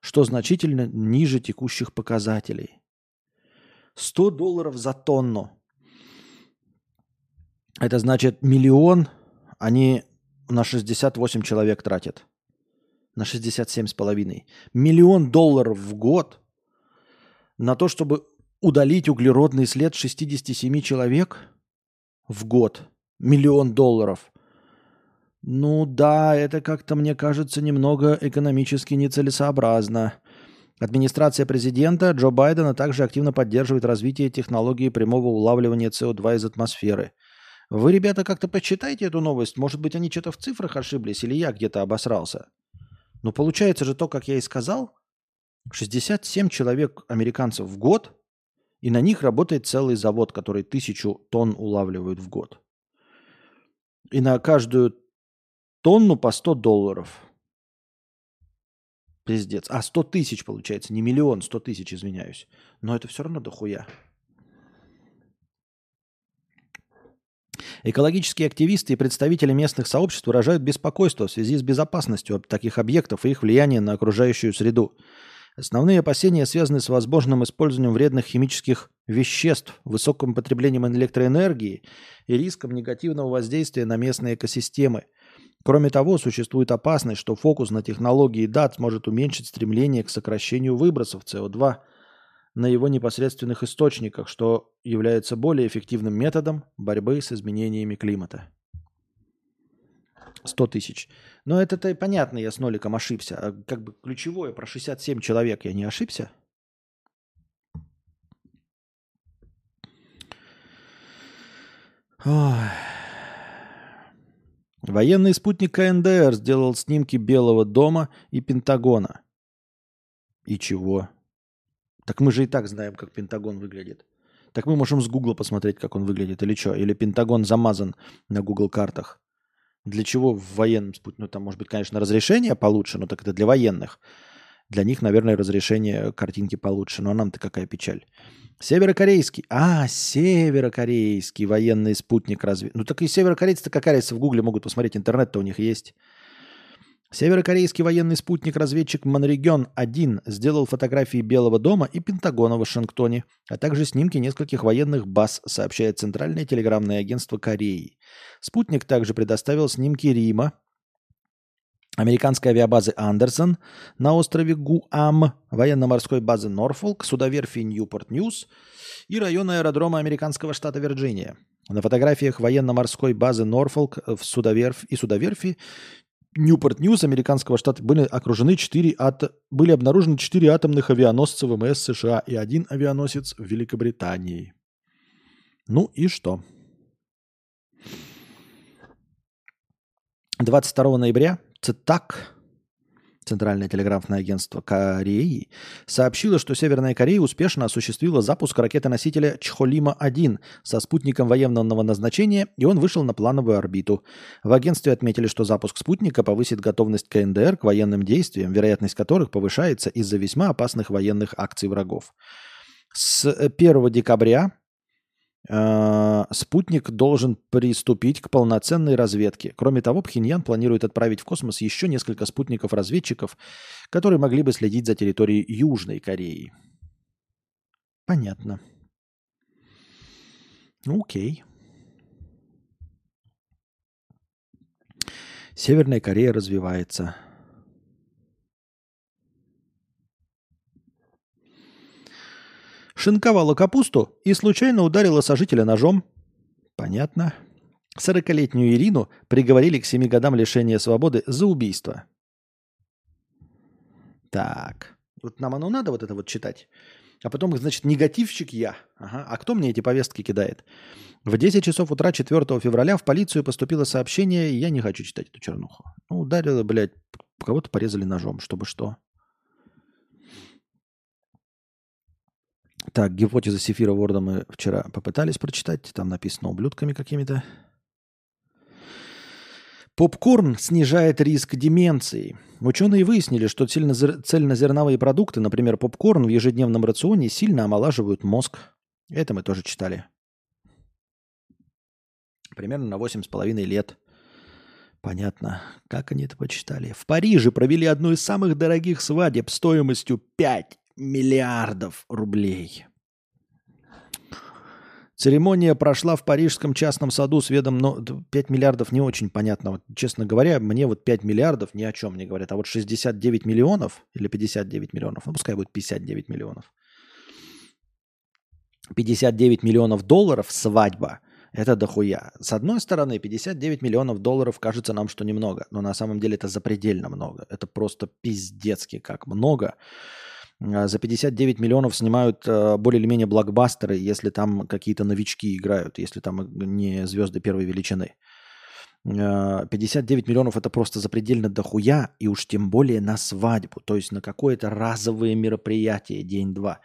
[0.00, 2.81] что значительно ниже текущих показателей.
[3.94, 5.50] 100 долларов за тонну.
[7.80, 9.08] Это значит миллион
[9.58, 10.02] они
[10.48, 12.26] на 68 человек тратят
[13.14, 14.42] на 67,5.
[14.74, 16.40] Миллион долларов в год
[17.58, 18.24] на то, чтобы
[18.60, 21.48] удалить углеродный след 67 человек
[22.28, 22.82] в год.
[23.18, 24.32] Миллион долларов.
[25.42, 30.14] Ну да, это как-то, мне кажется, немного экономически нецелесообразно.
[30.82, 37.12] Администрация президента Джо Байдена также активно поддерживает развитие технологии прямого улавливания СО2 из атмосферы.
[37.70, 39.56] Вы, ребята, как-то почитайте эту новость.
[39.56, 42.48] Может быть, они что-то в цифрах ошиблись, или я где-то обосрался.
[43.22, 44.96] Но получается же то, как я и сказал,
[45.70, 48.20] 67 человек американцев в год,
[48.80, 52.60] и на них работает целый завод, который тысячу тонн улавливает в год.
[54.10, 54.96] И на каждую
[55.80, 57.20] тонну по 100 долларов.
[59.24, 59.66] Пиздец.
[59.68, 62.48] А 100 тысяч получается, не миллион, 100 тысяч, извиняюсь.
[62.80, 63.86] Но это все равно дохуя.
[67.84, 73.30] Экологические активисты и представители местных сообществ выражают беспокойство в связи с безопасностью таких объектов и
[73.30, 74.96] их влиянием на окружающую среду.
[75.56, 81.82] Основные опасения связаны с возможным использованием вредных химических веществ, высоким потреблением электроэнергии
[82.26, 85.04] и риском негативного воздействия на местные экосистемы.
[85.64, 91.22] Кроме того, существует опасность, что фокус на технологии дат может уменьшить стремление к сокращению выбросов
[91.24, 91.76] СО2
[92.54, 98.48] на его непосредственных источниках, что является более эффективным методом борьбы с изменениями климата.
[100.44, 101.08] 100 тысяч.
[101.44, 103.36] Но это-то и понятно, я с ноликом ошибся.
[103.36, 106.30] А как бы ключевое про 67 человек я не ошибся?
[112.24, 112.68] Ой.
[114.82, 119.20] Военный спутник КНДР сделал снимки Белого дома и Пентагона.
[120.44, 121.08] И чего?
[122.04, 124.04] Так мы же и так знаем, как Пентагон выглядит.
[124.52, 126.74] Так мы можем с Гугла посмотреть, как он выглядит, или что?
[126.74, 127.94] Или Пентагон замазан
[128.28, 129.20] на Google картах.
[129.84, 131.22] Для чего в военном спутнике?
[131.22, 134.00] Ну, там, может быть, конечно, разрешение получше, но так это для военных.
[134.68, 137.02] Для них, наверное, разрешение картинки получше.
[137.02, 138.04] Ну, а нам-то какая печаль.
[138.62, 139.44] Северокорейский.
[139.48, 142.70] А, северокорейский военный спутник разве...
[142.74, 145.94] Ну так и северокорейцы-то какая разница в Гугле могут посмотреть, интернет-то у них есть.
[147.10, 154.18] Северокорейский военный спутник-разведчик Манрегион-1 сделал фотографии Белого дома и Пентагона в Вашингтоне, а также снимки
[154.18, 157.98] нескольких военных баз, сообщает Центральное телеграммное агентство Кореи.
[158.40, 160.52] Спутник также предоставил снимки Рима,
[161.96, 163.58] американской авиабазы Андерсон
[163.98, 168.48] на острове Гуам, военно-морской базы Норфолк, судоверфи Ньюпорт Ньюс
[169.08, 171.36] и района аэродрома американского штата Вирджиния.
[171.68, 175.58] На фотографиях военно-морской базы Норфолк в судоверфь и судоверфи
[176.34, 179.32] Ньюпорт Ньюс американского штата были окружены 4 ат...
[179.50, 184.54] были обнаружены 4 атомных авианосца ВМС США и один авианосец в Великобритании.
[185.68, 186.42] Ну и что?
[190.38, 192.34] 22 ноября ЦИТАК
[193.24, 195.48] Центральное телеграфное агентство Кореи,
[195.86, 202.80] сообщило, что Северная Корея успешно осуществила запуск ракеты-носителя Чхолима-1 со спутником военного назначения, и он
[202.80, 204.02] вышел на плановую орбиту.
[204.42, 209.88] В агентстве отметили, что запуск спутника повысит готовность КНДР к военным действиям, вероятность которых повышается
[209.88, 212.12] из-за весьма опасных военных акций врагов.
[212.92, 214.61] С 1 декабря Э,
[215.46, 219.52] спутник должен приступить к полноценной разведке.
[219.56, 223.36] Кроме того, Пхеньян планирует отправить в космос еще несколько спутников-разведчиков,
[223.90, 226.52] которые могли бы следить за территорией Южной Кореи.
[228.06, 228.60] Понятно.
[230.86, 231.44] Окей.
[235.54, 237.16] Северная Корея развивается.
[243.02, 246.04] Шинковала капусту и случайно ударила сожителя ножом.
[246.76, 247.34] Понятно.
[247.98, 252.04] Сорокалетнюю Ирину приговорили к семи годам лишения свободы за убийство.
[254.30, 254.96] Так.
[255.20, 256.68] Вот нам оно надо вот это вот читать.
[257.24, 258.76] А потом, значит, негативщик я.
[258.98, 259.26] Ага.
[259.28, 260.62] А кто мне эти повестки кидает?
[261.24, 265.40] В 10 часов утра 4 февраля в полицию поступило сообщение, я не хочу читать эту
[265.40, 265.82] чернуху.
[266.08, 266.92] Ну, ударила, блядь,
[267.44, 268.96] кого-то порезали ножом, чтобы что.
[272.90, 275.82] Так, гипотеза Сефира Ворда мы вчера попытались прочитать.
[275.94, 277.44] Там написано ублюдками какими-то.
[279.94, 282.36] Попкорн снижает риск деменции.
[282.60, 288.58] Ученые выяснили, что цельнозерновые продукты, например, попкорн в ежедневном рационе, сильно омолаживают мозг.
[289.08, 290.06] Это мы тоже читали.
[292.56, 293.96] Примерно на 8,5 лет.
[295.00, 295.62] Понятно.
[295.88, 296.92] Как они это почитали?
[296.92, 302.86] В Париже провели одну из самых дорогих свадеб стоимостью 5 миллиардов рублей.
[305.22, 309.70] Церемония прошла в парижском частном саду с видом, но 5 миллиардов не очень понятно.
[309.70, 312.50] Вот, честно говоря, мне вот 5 миллиардов ни о чем не говорят.
[312.50, 316.72] А вот 69 миллионов или 59 миллионов, ну пускай будет 59 миллионов.
[318.96, 321.20] 59 миллионов долларов свадьба–
[321.52, 322.32] это дохуя.
[322.40, 326.48] С одной стороны, 59 миллионов долларов кажется нам, что немного, но на самом деле это
[326.48, 327.46] запредельно много.
[327.48, 329.66] Это просто пиздецки как много.
[329.68, 329.74] А,
[330.62, 336.20] за 59 миллионов снимают а, более или менее блокбастеры, если там какие-то новички играют, если
[336.20, 338.14] там не звезды первой величины.
[339.04, 344.12] 59 а, миллионов это просто запредельно дохуя, и уж тем более на свадьбу, то есть
[344.12, 346.80] на какое-то разовое мероприятие, день-два.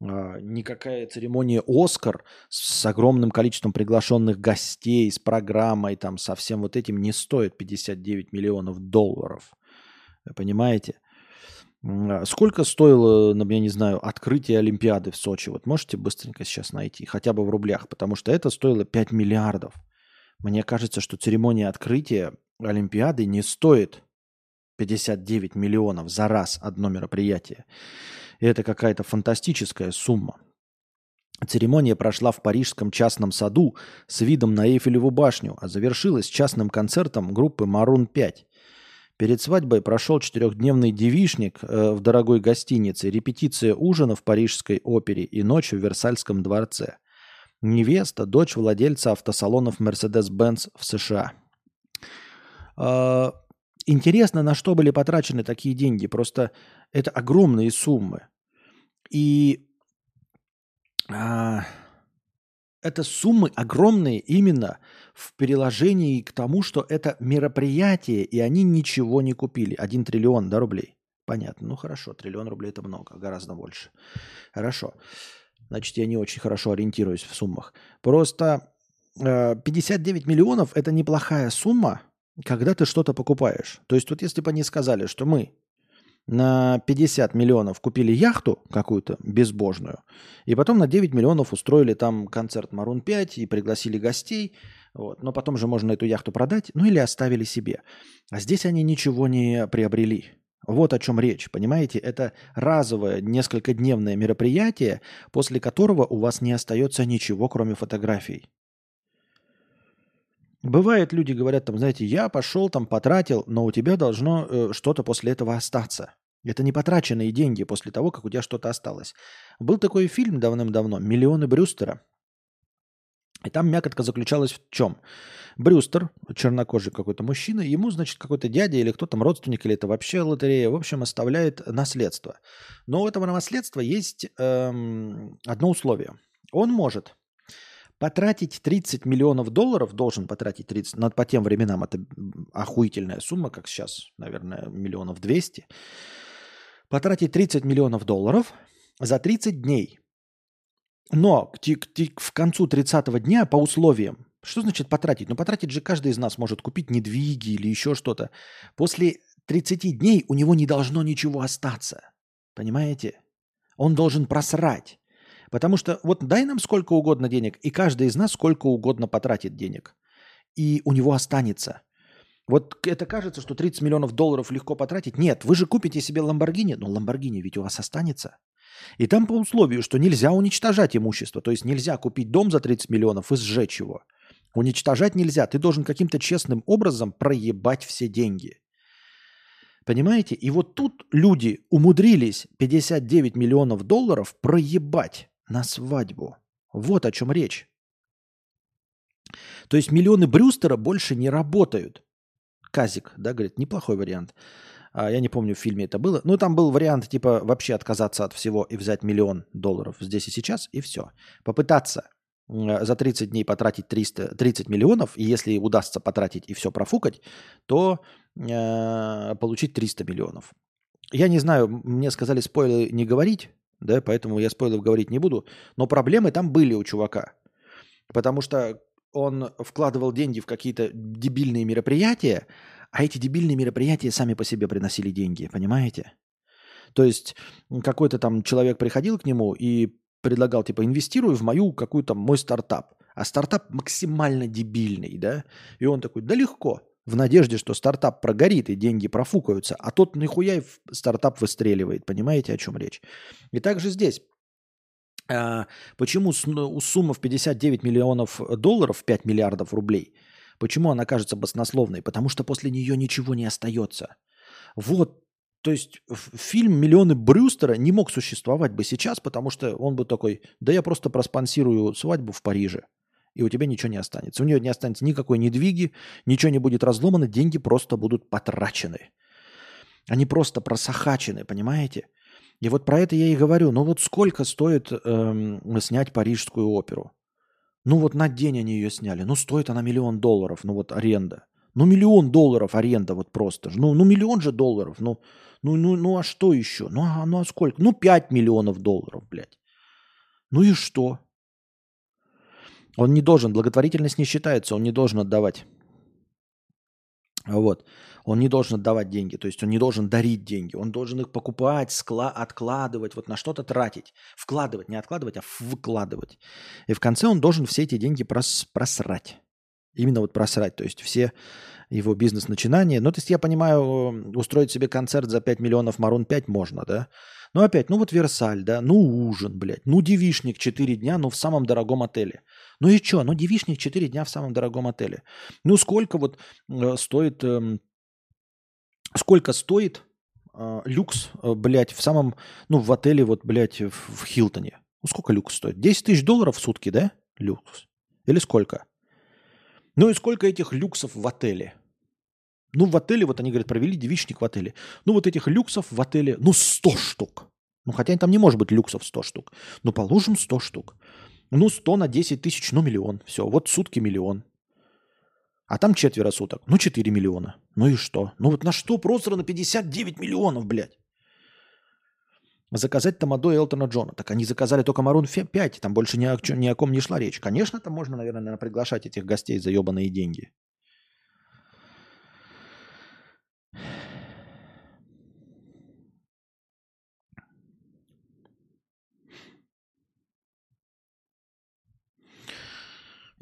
[0.00, 7.00] Никакая церемония «Оскар» с огромным количеством приглашенных гостей, с программой, там, со всем вот этим
[7.00, 9.52] не стоит 59 миллионов долларов.
[10.34, 10.96] Понимаете?
[11.86, 15.50] А сколько стоило, ну, я не знаю, открытие Олимпиады в Сочи?
[15.50, 19.74] Вот можете быстренько сейчас найти, хотя бы в рублях, потому что это стоило 5 миллиардов.
[20.38, 24.02] Мне кажется, что церемония открытия Олимпиады не стоит
[24.78, 27.66] 59 миллионов за раз одно мероприятие.
[28.40, 30.38] Это какая-то фантастическая сумма.
[31.46, 33.76] Церемония прошла в парижском частном саду
[34.06, 38.46] с видом на Эйфелеву башню, а завершилась частным концертом группы Maroon 5.
[39.16, 45.44] Перед свадьбой прошел четырехдневный девишник э, в дорогой гостинице, репетиция ужина в Парижской опере и
[45.44, 46.96] ночь в Версальском дворце.
[47.62, 51.32] Невеста– дочь владельца автосалонов Mercedes-Benz в США.
[52.76, 53.30] Э,
[53.86, 56.08] интересно, на что были потрачены такие деньги.
[56.08, 56.50] Просто
[56.92, 58.26] это огромные суммы.
[59.10, 59.68] И
[61.08, 61.58] э,
[62.84, 64.78] это суммы огромные именно
[65.14, 69.74] в приложении к тому, что это мероприятие, и они ничего не купили.
[69.74, 70.94] Один триллион да, рублей.
[71.24, 71.68] Понятно.
[71.68, 73.90] Ну хорошо, триллион рублей это много, гораздо больше.
[74.52, 74.94] Хорошо.
[75.68, 77.72] Значит, я не очень хорошо ориентируюсь в суммах.
[78.02, 78.74] Просто
[79.18, 82.02] э, 59 миллионов– это неплохая сумма,
[82.44, 83.80] когда ты что-то покупаешь.
[83.86, 85.54] То есть вот если бы они сказали, что мы
[86.26, 89.98] на 50 миллионов купили яхту какую-то безбожную,
[90.46, 94.54] и потом на 9 миллионов устроили там концерт Марун 5 и пригласили гостей,
[94.94, 95.22] вот.
[95.22, 97.82] но потом же можно эту яхту продать, ну или оставили себе.
[98.30, 100.26] А здесь они ничего не приобрели.
[100.66, 101.98] Вот о чем речь, понимаете?
[101.98, 108.46] Это разовое несколькодневное мероприятие, после которого у вас не остается ничего, кроме фотографий.
[110.64, 115.02] Бывает, люди говорят, там, знаете, я пошел, там, потратил, но у тебя должно э, что-то
[115.02, 116.14] после этого остаться.
[116.42, 119.14] Это не потраченные деньги после того, как у тебя что-то осталось.
[119.58, 122.00] Был такой фильм давным-давно «Миллионы Брюстера».
[123.44, 124.96] И там мякотка заключалась в чем?
[125.58, 130.22] Брюстер, чернокожий какой-то мужчина, ему, значит, какой-то дядя или кто там, родственник, или это вообще
[130.22, 132.38] лотерея, в общем, оставляет наследство.
[132.86, 136.14] Но у этого наследства есть эм, одно условие.
[136.52, 137.14] Он может
[137.98, 142.04] потратить 30 миллионов долларов, должен потратить 30, но по тем временам это
[142.52, 145.66] охуительная сумма, как сейчас, наверное, миллионов 200,
[146.88, 148.52] потратить 30 миллионов долларов
[149.00, 150.00] за 30 дней.
[151.10, 151.52] Но
[152.16, 155.28] в концу 30 дня по условиям, что значит потратить?
[155.28, 158.30] Ну, потратить же каждый из нас может купить недвиги или еще что-то.
[158.76, 162.12] После 30 дней у него не должно ничего остаться.
[162.54, 163.20] Понимаете?
[163.76, 164.98] Он должен просрать.
[165.54, 169.54] Потому что вот дай нам сколько угодно денег, и каждый из нас сколько угодно потратит
[169.54, 169.94] денег.
[170.56, 171.82] И у него останется.
[172.48, 175.16] Вот это кажется, что 30 миллионов долларов легко потратить.
[175.16, 178.38] Нет, вы же купите себе Ламборгини, но Ламборгини ведь у вас останется.
[178.98, 181.40] И там по условию, что нельзя уничтожать имущество.
[181.40, 184.02] То есть нельзя купить дом за 30 миллионов и сжечь его.
[184.56, 185.46] Уничтожать нельзя.
[185.46, 188.58] Ты должен каким-то честным образом проебать все деньги.
[189.84, 190.34] Понимаете?
[190.34, 196.36] И вот тут люди умудрились 59 миллионов долларов проебать на свадьбу.
[196.72, 197.68] Вот о чем речь.
[199.68, 202.02] То есть миллионы Брюстера больше не работают.
[202.70, 204.34] Казик, да, говорит, неплохой вариант.
[204.92, 206.20] А, я не помню, в фильме это было.
[206.24, 210.30] Ну, там был вариант, типа, вообще отказаться от всего и взять миллион долларов здесь и
[210.30, 211.10] сейчас, и все.
[211.44, 212.10] Попытаться
[212.48, 217.22] за 30 дней потратить 300, 30 миллионов, и если удастся потратить и все профукать,
[217.66, 218.00] то
[218.36, 220.52] э, получить 300 миллионов.
[221.10, 223.50] Я не знаю, мне сказали спойлеры не говорить,
[223.84, 227.34] да, поэтому я спойлеров говорить не буду, но проблемы там были у чувака.
[228.12, 228.80] Потому что
[229.12, 232.46] он вкладывал деньги в какие-то дебильные мероприятия,
[232.90, 236.12] а эти дебильные мероприятия сами по себе приносили деньги, понимаете?
[236.94, 237.36] То есть
[237.82, 242.94] какой-то там человек приходил к нему и предлагал, типа, инвестируй в мою какую-то, мой стартап.
[243.14, 245.44] А стартап максимально дебильный, да?
[245.78, 250.16] И он такой, да легко, в надежде, что стартап прогорит и деньги профукаются, а тот
[250.16, 252.06] нихуя стартап выстреливает.
[252.06, 253.02] Понимаете, о чем речь?
[253.52, 254.22] И также здесь.
[255.28, 260.14] А, почему у суммы в 59 миллионов долларов, 5 миллиардов рублей,
[260.58, 262.02] почему она кажется баснословной?
[262.02, 264.16] Потому что после нее ничего не остается.
[264.76, 265.24] Вот
[265.64, 266.02] то есть
[266.34, 270.82] фильм «Миллионы Брюстера» не мог существовать бы сейчас, потому что он бы такой, да я
[270.82, 272.82] просто проспонсирую свадьбу в Париже,
[273.34, 274.42] и у тебя ничего не останется.
[274.42, 275.92] У нее не останется никакой недвиги,
[276.26, 279.10] ничего не будет разломано, деньги просто будут потрачены.
[280.08, 282.06] Они просто просахачены, понимаете?
[282.60, 283.72] И вот про это я и говорю.
[283.72, 287.12] Ну вот сколько стоит эм, снять парижскую оперу?
[287.84, 289.22] Ну вот на день они ее сняли.
[289.24, 291.46] Ну стоит она миллион долларов, ну вот аренда.
[291.74, 293.70] Ну миллион долларов аренда вот просто.
[293.74, 294.96] Ну, ну миллион же долларов.
[295.00, 295.20] Ну,
[295.62, 296.88] ну, ну, ну а что еще?
[296.88, 297.82] Ну а, ну а сколько?
[297.82, 299.58] Ну 5 миллионов долларов, блядь.
[300.50, 301.18] Ну и что?
[302.96, 305.66] Он не должен, благотворительность не считается, он не должен отдавать.
[307.46, 307.84] Вот.
[308.24, 311.30] Он не должен отдавать деньги, то есть он не должен дарить деньги, он должен их
[311.30, 314.14] покупать, скла- откладывать, вот на что-то тратить.
[314.36, 316.38] Вкладывать, не откладывать, а вкладывать.
[316.86, 319.36] И в конце он должен все эти деньги прос- просрать.
[319.94, 320.76] Именно вот просрать.
[320.76, 321.32] То есть все
[321.90, 323.00] его бизнес-начинания.
[323.00, 327.08] Ну, то есть я понимаю, устроить себе концерт за 5 миллионов Марун 5 можно, да?
[327.52, 331.36] Но опять, ну вот Версаль, да, ну ужин, блядь, ну девишник 4 дня, ну в
[331.36, 332.40] самом дорогом отеле.
[332.84, 335.22] Ну и что, ну девишник 4 дня в самом дорогом отеле.
[335.64, 336.36] Ну сколько вот
[336.68, 337.78] э, стоит, э,
[339.16, 340.02] сколько стоит
[340.52, 342.34] э, люкс, э, блядь, в самом,
[342.68, 344.80] ну в отеле вот, блядь, в, в Хилтоне?
[345.02, 345.80] Ну сколько люкс стоит?
[345.80, 347.86] 10 тысяч долларов в сутки, да, люкс?
[348.26, 348.84] Или сколько?
[349.96, 351.72] Ну и сколько этих люксов в отеле?
[352.74, 354.74] Ну, в отеле, вот они говорят, провели девичник в отеле.
[355.06, 357.48] Ну, вот этих люксов в отеле, ну, 100 штук.
[357.86, 359.52] Ну, хотя там не может быть люксов 100 штук.
[359.82, 360.96] Ну, положим 100 штук.
[361.56, 363.22] Ну, 100 на 10 тысяч, ну, миллион.
[363.24, 364.42] Все, вот сутки миллион.
[365.66, 366.62] А там четверо суток.
[366.66, 367.56] Ну, 4 миллиона.
[367.76, 368.32] Ну и что?
[368.38, 370.98] Ну, вот на что просто на 59 миллионов, блядь?
[372.76, 374.12] заказать Тамадо и Элтона Джона.
[374.16, 377.20] Так они заказали только Марун 5, там больше ни о, ни о ком не шла
[377.20, 377.38] речь.
[377.38, 380.50] Конечно, там можно, наверное, приглашать этих гостей за ебаные деньги.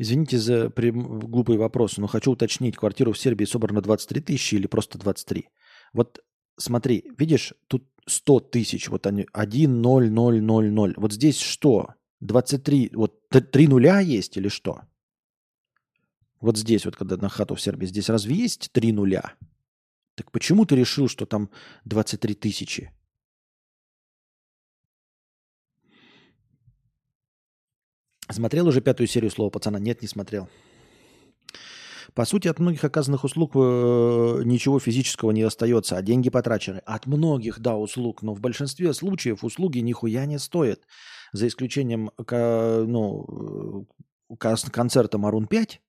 [0.03, 1.20] Извините за прям...
[1.20, 5.48] глупый вопрос, но хочу уточнить, квартиру в Сербии собрано 23 тысячи или просто 23?
[5.92, 6.18] Вот
[6.57, 10.94] смотри, видишь, тут 100 тысяч, вот они, 1, 0, 0, 0, 0.
[10.96, 11.94] Вот здесь что?
[12.18, 14.80] 23, вот 3 нуля есть или что?
[16.40, 19.34] Вот здесь, вот когда на хату в Сербии, здесь разве есть 3 нуля?
[20.16, 21.48] Так почему ты решил, что там
[21.84, 22.90] 23 тысячи?
[28.33, 29.78] Смотрел уже пятую серию слова пацана?
[29.78, 30.49] Нет, не смотрел.
[32.14, 33.59] По сути, от многих оказанных услуг э,
[34.45, 36.78] ничего физического не остается, а деньги потрачены.
[36.85, 40.80] От многих, да, услуг, но в большинстве случаев услуги нихуя не стоят.
[41.33, 43.87] За исключением ну,
[44.28, 44.37] э,
[44.70, 45.80] концерта Марун 5,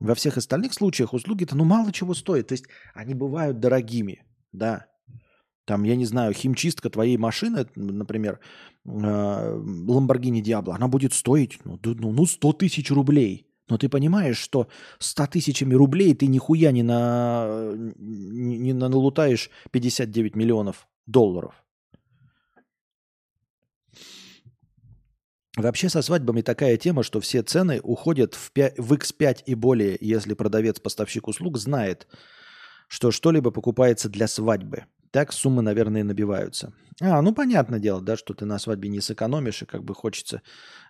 [0.00, 2.48] Во всех остальных случаях услуги-то ну мало чего стоят.
[2.48, 4.86] То есть они бывают дорогими, да.
[5.64, 8.40] Там, я не знаю, химчистка твоей машины, например,
[8.84, 13.46] Lamborghini Diablo, она будет стоить ну, ну 100 ну, тысяч рублей.
[13.68, 20.86] Но ты понимаешь, что 100 тысячами рублей ты нихуя не, на, не налутаешь 59 миллионов
[21.06, 21.54] долларов.
[25.56, 29.96] Вообще со свадьбами такая тема, что все цены уходят в, 5, в X5 и более,
[30.00, 32.08] если продавец-поставщик услуг знает,
[32.88, 34.86] что что-либо покупается для свадьбы.
[35.14, 36.72] Так суммы, наверное, набиваются.
[37.00, 40.42] А, ну понятное дело, да, что ты на свадьбе не сэкономишь, и как бы хочется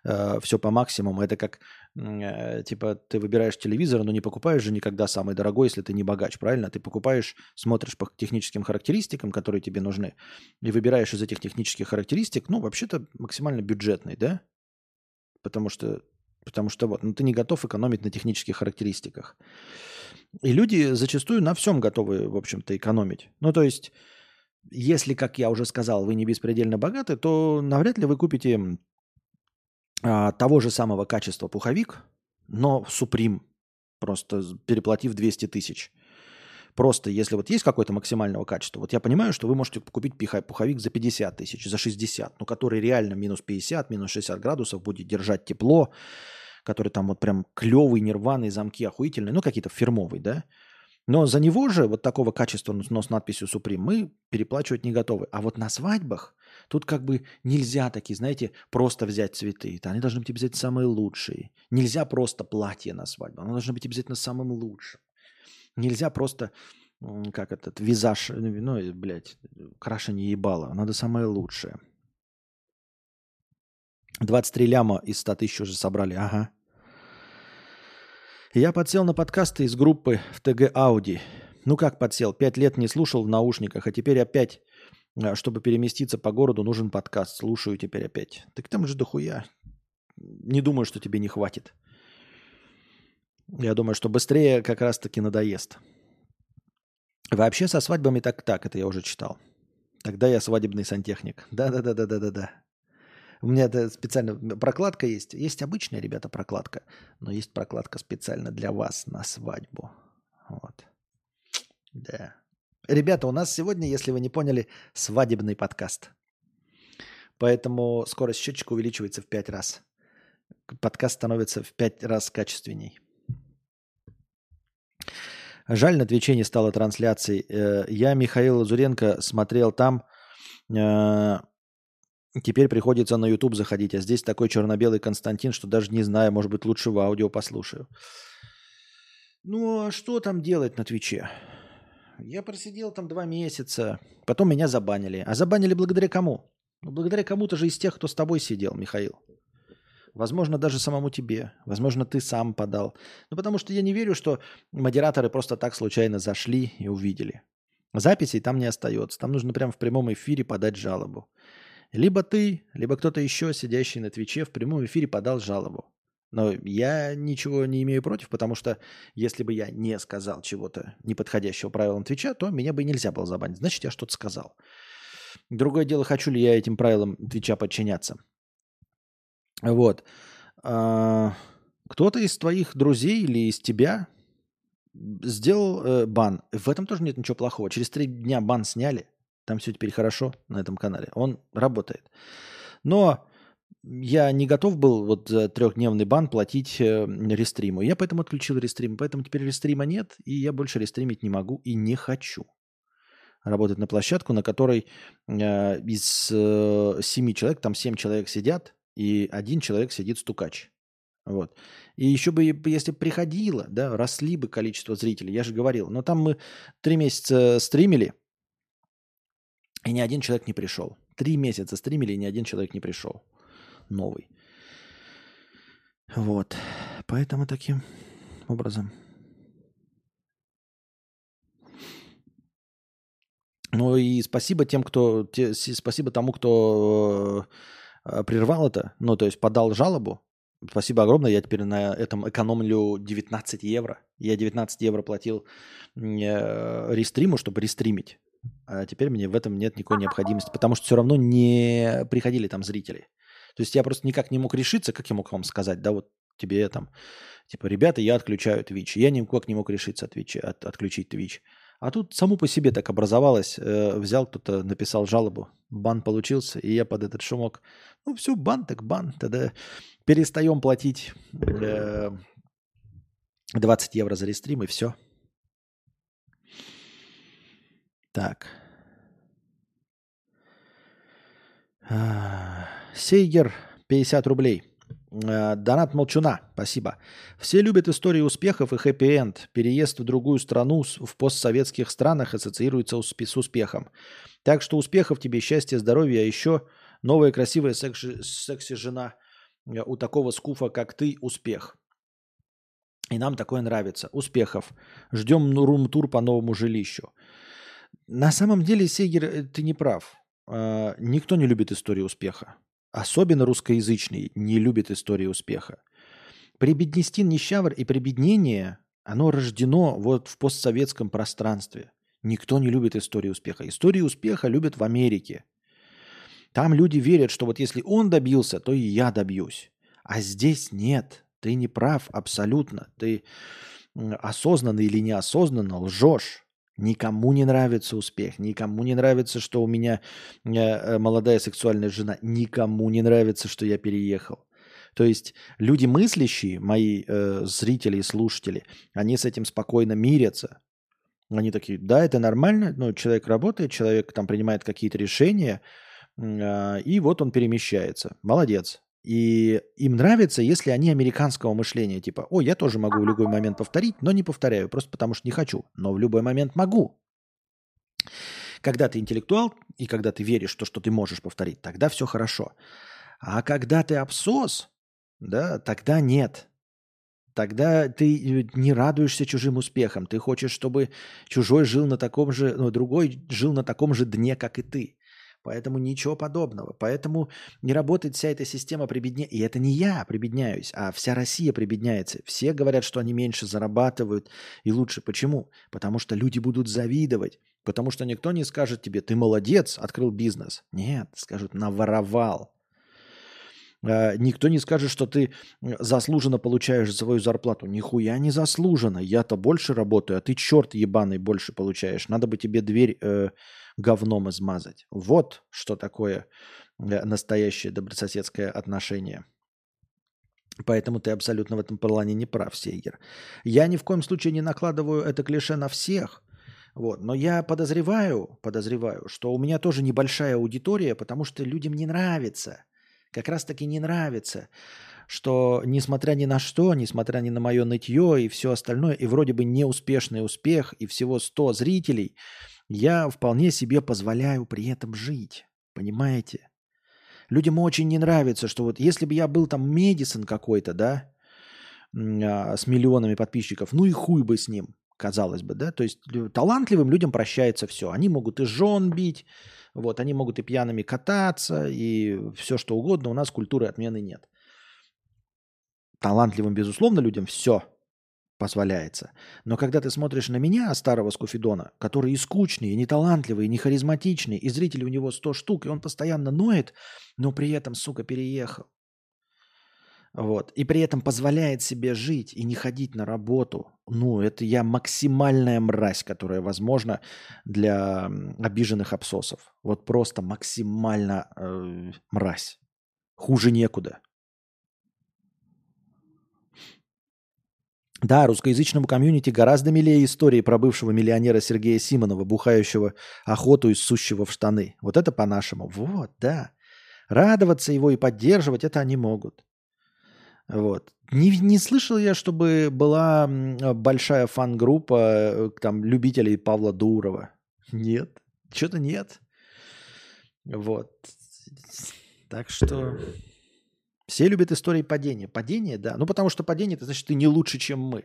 [0.03, 1.20] э, все по максимуму.
[1.20, 1.61] Это как,
[1.95, 6.05] э, типа, ты выбираешь телевизор, но не покупаешь же никогда самый дорогой, если ты не
[6.05, 6.70] богач, правильно?
[6.70, 10.14] Ты покупаешь, смотришь по техническим характеристикам, которые тебе нужны,
[10.62, 14.41] и выбираешь из этих технических характеристик, ну, вообще-то максимально бюджетный, да?
[15.43, 16.01] Потому что,
[16.47, 19.37] потому что вот, ну, ты не готов экономить на технических характеристиках.
[20.41, 23.29] И люди зачастую на всем готовы, в общем-то, экономить.
[23.41, 23.93] Ну, то есть
[24.71, 28.79] если, как я уже сказал, вы не беспредельно богаты, то навряд ли вы купите
[30.03, 32.03] а, того же самого качества пуховик,
[32.49, 33.41] но Supreme,
[34.01, 35.93] просто переплатив 200 тысяч.
[36.75, 40.81] Просто если вот есть какое-то максимального качества, вот я понимаю, что вы можете купить пуховик
[40.81, 45.45] за 50 тысяч, за 60, ну который реально минус 50, минус 60 градусов будет держать
[45.45, 45.93] тепло,
[46.65, 50.45] который там вот прям клевый, нерваный, замки охуительные, ну какие-то фирмовые, да,
[51.07, 55.28] но за него же, вот такого качества, но с надписью Supreme, мы переплачивать не готовы.
[55.32, 56.34] А вот на свадьбах
[56.68, 59.78] тут как бы нельзя такие, знаете, просто взять цветы.
[59.84, 61.50] Они должны быть обязательно самые лучшие.
[61.70, 63.42] Нельзя просто платье на свадьбу.
[63.42, 65.00] Оно должно быть обязательно самым лучшим.
[65.76, 66.52] Нельзя просто,
[67.32, 69.36] как этот, визаж, ну, блядь,
[69.78, 70.72] крашение ебало.
[70.72, 71.78] Надо самое лучшее.
[74.20, 76.14] 23 ляма из 100 тысяч уже собрали.
[76.14, 76.50] Ага.
[78.55, 81.20] Я подсел на подкасты из группы в ТГ Ауди.
[81.64, 82.32] Ну как подсел?
[82.32, 84.61] Пять лет не слушал в наушниках, а теперь опять,
[85.20, 87.38] а, чтобы переместиться по городу, нужен подкаст.
[87.38, 88.46] Слушаю теперь опять.
[88.55, 89.44] Так там же дохуя.
[90.16, 91.74] Не думаю, что тебе не хватит.
[93.48, 95.78] Я думаю, что быстрее как раз-таки надоест.
[97.32, 99.36] Вообще со свадьбами так-так, это я уже читал.
[100.05, 101.48] Тогда я свадебный сантехник.
[101.50, 102.64] Да-да-да-да-да-да.
[103.45, 105.34] У меня это специально прокладка есть.
[105.34, 106.82] Есть обычная, ребята, прокладка,
[107.20, 109.90] но есть прокладка специально для вас на свадьбу.
[110.49, 110.86] Вот.
[111.92, 112.34] Да.
[112.88, 116.11] Ребята, у нас сегодня, если вы не поняли, свадебный подкаст.
[117.36, 119.82] Поэтому скорость счетчика увеличивается в пять раз.
[120.80, 122.99] Подкаст становится в пять раз качественней.
[125.68, 127.45] Жаль, на Твиче не стало трансляций.
[127.51, 130.03] Э, я, Михаил Лазуренко, смотрел там
[130.70, 131.40] э,
[132.43, 136.51] Теперь приходится на YouTube заходить, а здесь такой черно-белый Константин, что даже не знаю, может
[136.51, 137.87] быть, лучше в аудио послушаю.
[139.45, 141.30] Ну, а что там делать на Твиче?
[142.18, 145.22] Я просидел там два месяца, потом меня забанили.
[145.26, 146.51] А забанили благодаря кому?
[146.82, 149.18] Ну, благодаря кому-то же из тех, кто с тобой сидел, Михаил.
[150.12, 151.53] Возможно, даже самому тебе.
[151.66, 152.97] Возможно, ты сам подал.
[153.30, 154.39] Ну, потому что я не верю, что
[154.72, 157.43] модераторы просто так случайно зашли и увидели.
[157.93, 159.18] Записей там не остается.
[159.18, 161.28] Там нужно прямо в прямом эфире подать жалобу.
[161.95, 165.86] Либо ты, либо кто-то еще, сидящий на Твиче, в прямом эфире подал жалобу.
[166.32, 168.78] Но я ничего не имею против, потому что
[169.14, 173.59] если бы я не сказал чего-то неподходящего правилам Твича, то меня бы нельзя было забанить.
[173.59, 174.57] Значит, я что-то сказал.
[175.51, 178.16] Другое дело, хочу ли я этим правилам Твича подчиняться.
[179.62, 180.03] Вот.
[180.64, 181.36] А,
[181.88, 184.09] кто-то из твоих друзей или из тебя
[185.22, 186.42] сделал э, бан.
[186.51, 187.70] В этом тоже нет ничего плохого.
[187.70, 189.07] Через три дня бан сняли.
[189.45, 191.09] Там все теперь хорошо на этом канале.
[191.14, 192.11] Он работает.
[192.82, 193.26] Но
[193.82, 197.82] я не готов был вот за трехдневный бан платить э, рестриму.
[197.82, 198.97] Я поэтому отключил рестрим.
[198.97, 202.47] Поэтому теперь рестрима нет, и я больше рестримить не могу и не хочу.
[203.42, 204.86] Работать на площадку, на которой
[205.28, 210.70] э, из э, семи человек, там семь человек сидят, и один человек сидит стукач.
[211.26, 211.55] Вот.
[211.97, 215.90] И еще бы, если приходило, да, росли бы количество зрителей, я же говорил.
[215.90, 216.38] Но там мы
[216.80, 218.14] три месяца стримили–
[219.85, 220.97] и ни один человек не пришел.
[221.16, 223.22] Три месяца стримили, и ни один человек не пришел.
[223.89, 224.28] Новый.
[226.16, 226.57] Вот.
[227.07, 227.82] Поэтому таким
[228.49, 228.91] образом.
[233.72, 235.24] Ну и спасибо тем, кто...
[235.24, 237.47] Те, спасибо тому, кто
[238.05, 238.95] э, прервал это.
[239.01, 240.20] Ну, то есть подал жалобу.
[240.70, 241.32] Спасибо огромное.
[241.32, 243.99] Я теперь на этом экономлю 19 евро.
[244.18, 245.45] Я 19 евро платил
[245.97, 248.18] э, рестриму, чтобы рестримить.
[248.66, 252.62] А теперь мне в этом нет никакой необходимости, потому что все равно не приходили там
[252.62, 253.09] зрители.
[253.57, 256.09] То есть я просто никак не мог решиться, как я мог вам сказать, да, вот
[256.36, 256.88] тебе там
[257.47, 258.92] Типа, ребята, я отключаю Twitch.
[258.95, 261.40] Я никак не мог решиться от Twitch, от, отключить Twitch.
[261.80, 263.59] А тут само по себе так образовалось.
[263.59, 267.61] Э, взял кто-то, написал жалобу, бан получился, и я под этот шумок.
[268.07, 269.12] Ну все, бан так бан.
[269.20, 269.53] Тогда
[270.07, 272.11] перестаем платить э,
[273.53, 274.95] 20 евро за рестрим, и все.
[278.15, 278.47] Так.
[281.91, 283.53] А, Сейгер,
[283.89, 284.62] 50 рублей.
[285.11, 286.99] Э, донат Молчуна, спасибо.
[287.39, 289.49] Все любят истории успехов и хэппи-энд.
[289.53, 293.91] Переезд в другую страну в постсоветских странах ассоциируется с успехом.
[294.45, 296.69] Так что успехов тебе, счастья, здоровья, а еще
[297.03, 299.15] новая красивая секси, секси-жена
[299.67, 301.77] э, у такого скуфа, как ты, успех.
[303.11, 304.09] И нам такое нравится.
[304.12, 304.73] Успехов.
[305.11, 307.12] Ждем рум-тур по новому жилищу.
[308.07, 310.14] На самом деле, Сегер, э, ты не прав.
[310.46, 312.57] Никто не любит истории успеха
[312.94, 315.82] особенно русскоязычный, не любит истории успеха.
[316.59, 321.90] Прибеднестин нищавр и прибеднение, оно рождено вот в постсоветском пространстве.
[322.22, 323.68] Никто не любит истории успеха.
[323.68, 325.44] Истории успеха любят в Америке.
[326.52, 329.72] Там люди верят, что вот если он добился, то и я добьюсь.
[330.05, 331.24] А здесь нет.
[331.40, 332.92] Ты не прав абсолютно.
[332.96, 333.24] Ты
[333.96, 336.43] осознанно или неосознанно лжешь.
[336.77, 340.01] Никому не нравится успех, никому не нравится, что у меня
[340.45, 344.45] э, э, молодая сексуальная жена, никому не нравится, что я переехал.
[344.95, 350.61] То есть люди мыслящие, мои э, зрители и слушатели, они с этим спокойно мирятся.
[351.31, 355.61] Они такие, да, это нормально, ну, человек работает, человек там принимает какие-то решения,
[356.16, 358.16] э, и вот он перемещается.
[358.22, 358.84] Молодец.
[359.05, 363.59] И им нравится, если они американского мышления, типа, о, я тоже могу в любой момент
[363.59, 366.98] повторить, но не повторяю, просто потому что не хочу, но в любой момент могу.
[368.62, 372.07] Когда ты интеллектуал и когда ты веришь в то, что ты можешь повторить, тогда все
[372.07, 372.52] хорошо.
[373.20, 374.70] А когда ты абсос,
[375.20, 376.48] да, тогда нет.
[377.34, 380.07] Тогда ты э, не радуешься чужим успехам.
[380.07, 380.88] Ты хочешь, чтобы
[381.28, 384.96] чужой жил на таком же, ну, другой жил на таком же дне, как и ты.
[385.45, 386.72] Поэтому ничего подобного.
[386.72, 387.28] Поэтому
[387.61, 389.28] не работает вся эта система прибеднения.
[389.28, 392.20] И это не я прибедняюсь, а вся Россия прибедняется.
[392.24, 394.30] Все говорят, что они меньше зарабатывают
[394.64, 395.03] и лучше.
[395.03, 395.51] Почему?
[395.70, 397.38] Потому что люди будут завидовать.
[397.62, 400.64] Потому что никто не скажет тебе, ты молодец, открыл бизнес.
[400.72, 402.53] Нет, скажут, наворовал.
[403.87, 405.32] А, никто не скажет, что ты
[405.80, 407.66] заслуженно получаешь свою зарплату.
[407.66, 408.99] Нихуя не заслуженно.
[408.99, 412.09] Я-то больше работаю, а ты черт ебаный больше получаешь.
[412.09, 413.30] Надо бы тебе дверь э,
[413.76, 414.87] говном измазать.
[414.91, 416.26] Вот что такое
[416.78, 419.24] э, настоящее добрососедское отношение.
[420.66, 422.99] Поэтому ты абсолютно в этом плане не прав, Сейгер.
[423.45, 426.22] Я ни в коем случае не накладываю это клише на всех.
[426.74, 427.03] Вот.
[427.03, 432.64] Но я подозреваю, подозреваю, что у меня тоже небольшая аудитория, потому что людям не нравится.
[433.15, 434.49] Как раз таки не нравится,
[435.07, 439.33] что несмотря ни на что, несмотря ни на мое нытье и все остальное, и вроде
[439.33, 442.17] бы неуспешный успех, и всего 100 зрителей–
[442.69, 445.45] я вполне себе позволяю при этом жить.
[445.75, 446.49] Понимаете?
[447.31, 451.11] Людям очень не нравится, что вот если бы я был там Медисон какой-то, да,
[451.97, 455.72] а, с миллионами подписчиков, ну и хуй бы с ним, казалось бы, да.
[455.72, 456.01] То есть
[456.32, 457.90] талантливым людям прощается все.
[457.90, 459.24] Они могут и жен бить,
[459.74, 463.11] вот, они могут и пьяными кататься, и все что угодно.
[463.11, 464.28] У нас культуры отмены нет.
[466.01, 467.62] Талантливым, безусловно, людям все–
[468.38, 469.11] позволяется.
[469.45, 473.59] Но когда ты смотришь на меня, старого Скуфидона, который и скучный, и неталантливый, и не
[473.59, 476.74] харизматичный, и зрителей у него 100 штук, и он постоянно ноет,
[477.16, 478.66] но при этом, сука, переехал.
[480.15, 480.53] Вот.
[480.53, 483.67] И при этом позволяет себе жить и не ходить на работу.
[483.89, 487.01] Ну, это я максимальная мразь, которая возможна
[487.45, 488.09] для
[488.39, 489.53] обиженных абсосов.
[489.65, 492.61] Вот просто максимально э, мразь.
[493.17, 493.99] Хуже некуда.
[498.01, 502.93] Да, русскоязычному комьюнити гораздо милее истории про бывшего миллионера Сергея Симонова, бухающего
[503.25, 504.77] охоту и сущего в штаны.
[504.81, 505.69] Вот это по-нашему.
[505.69, 506.53] Вот, да.
[507.09, 509.45] Радоваться его и поддерживать это они могут.
[510.49, 510.92] Вот.
[511.11, 517.30] Не, не слышал я, чтобы была большая фан-группа э, там, любителей Павла Дурова.
[517.72, 518.20] Нет.
[518.53, 519.20] Что-то нет.
[520.45, 520.90] Вот.
[522.28, 522.99] Так что...
[524.07, 525.28] Все любят истории падения.
[525.28, 525.97] Падение, да.
[525.97, 528.05] Ну, потому что падение, это значит, ты не лучше, чем мы.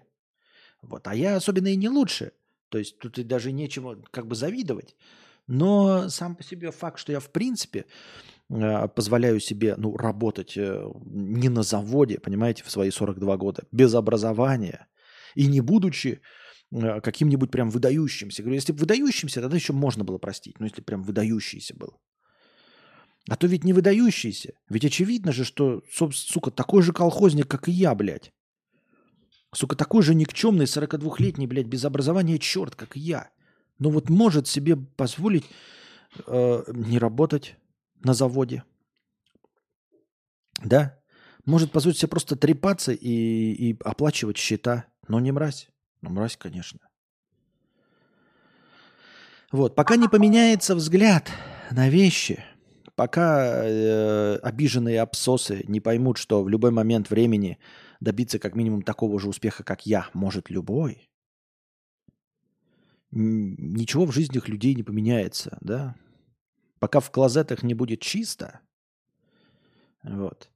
[0.82, 1.08] Вот.
[1.08, 2.32] А я особенно и не лучше.
[2.70, 4.96] То есть тут и даже нечему как бы завидовать.
[5.48, 7.86] Но сам по себе факт, что я в принципе
[8.50, 14.88] позволяю себе ну, работать э, не на заводе, понимаете, в свои 42 года, без образования
[15.36, 16.22] и не будучи
[16.72, 18.42] э, каким-нибудь прям выдающимся.
[18.42, 20.60] Говорю, если бы выдающимся, тогда еще можно было простить.
[20.60, 22.00] Но если прям выдающийся был.
[23.30, 24.54] А то ведь не выдающийся.
[24.70, 28.32] Ведь очевидно же, что, сука, такой же колхозник, как и я, блядь.
[29.54, 33.30] Сука, такой же никчемный 42-летний, блядь, без образования черт, как я.
[33.78, 35.46] Но вот может себе позволить
[36.26, 37.59] э, не работать
[38.00, 38.64] на заводе.
[40.64, 41.00] Да?
[41.46, 44.86] Может позволить себе просто трепаться и, и оплачивать счета.
[45.08, 45.70] Но не мразь.
[46.02, 46.80] Ну, мразь, конечно.
[49.52, 49.76] Вот.
[49.76, 51.30] Пока не поменяется взгляд
[51.72, 52.44] на вещи,
[52.96, 57.58] пока э, обиженные абсосы не поймут, что в любой момент времени
[58.00, 61.10] добиться как минимум такого же успеха, как я, может любой,
[63.12, 65.96] ничего в жизнях людей не поменяется, да?
[66.80, 68.62] Пока в клозетах не будет чисто,
[70.04, 70.50] вот.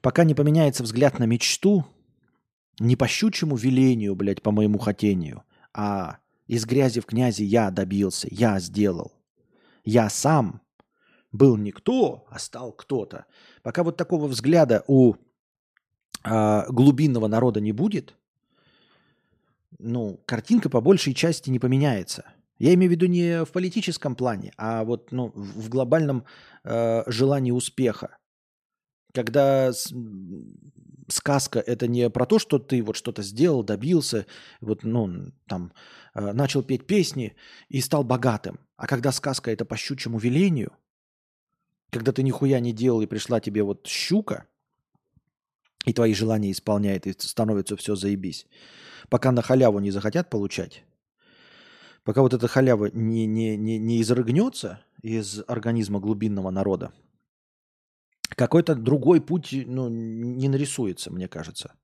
[0.00, 1.84] Пока не поменяется взгляд на мечту,
[2.78, 5.44] не по щучьему велению, блядь, по моему хотению,
[5.74, 9.12] а из грязи в князи я добился, я сделал.
[9.84, 10.62] Я сам
[11.32, 13.26] был никто, а стал кто-то.
[13.62, 15.14] Пока вот такого взгляда у
[16.24, 18.16] э, глубинного народа не будет,
[19.78, 22.24] ну, картинка по большей части не поменяется.
[22.60, 26.26] Я имею в виду не в политическом плане, а вот ну, в глобальном
[26.62, 28.18] э, желании успеха.
[29.14, 29.90] Когда с,
[31.08, 34.26] сказка это не про то, что ты вот что-то сделал, добился,
[34.60, 35.72] вот, ну, там,
[36.14, 37.34] э, начал петь песни
[37.70, 38.60] и стал богатым.
[38.76, 40.72] А когда сказка это по щучьему велению,
[41.88, 44.46] когда ты нихуя не делал и пришла тебе вот щука,
[45.86, 48.46] и твои желания исполняет, и становится все заебись.
[49.08, 50.84] Пока на халяву не захотят получать,
[52.04, 56.92] пока вот эта халява не, не, не, не изрыгнется из организма глубинного народа,
[58.36, 61.74] какой-то другой путь ну, не нарисуется, мне кажется.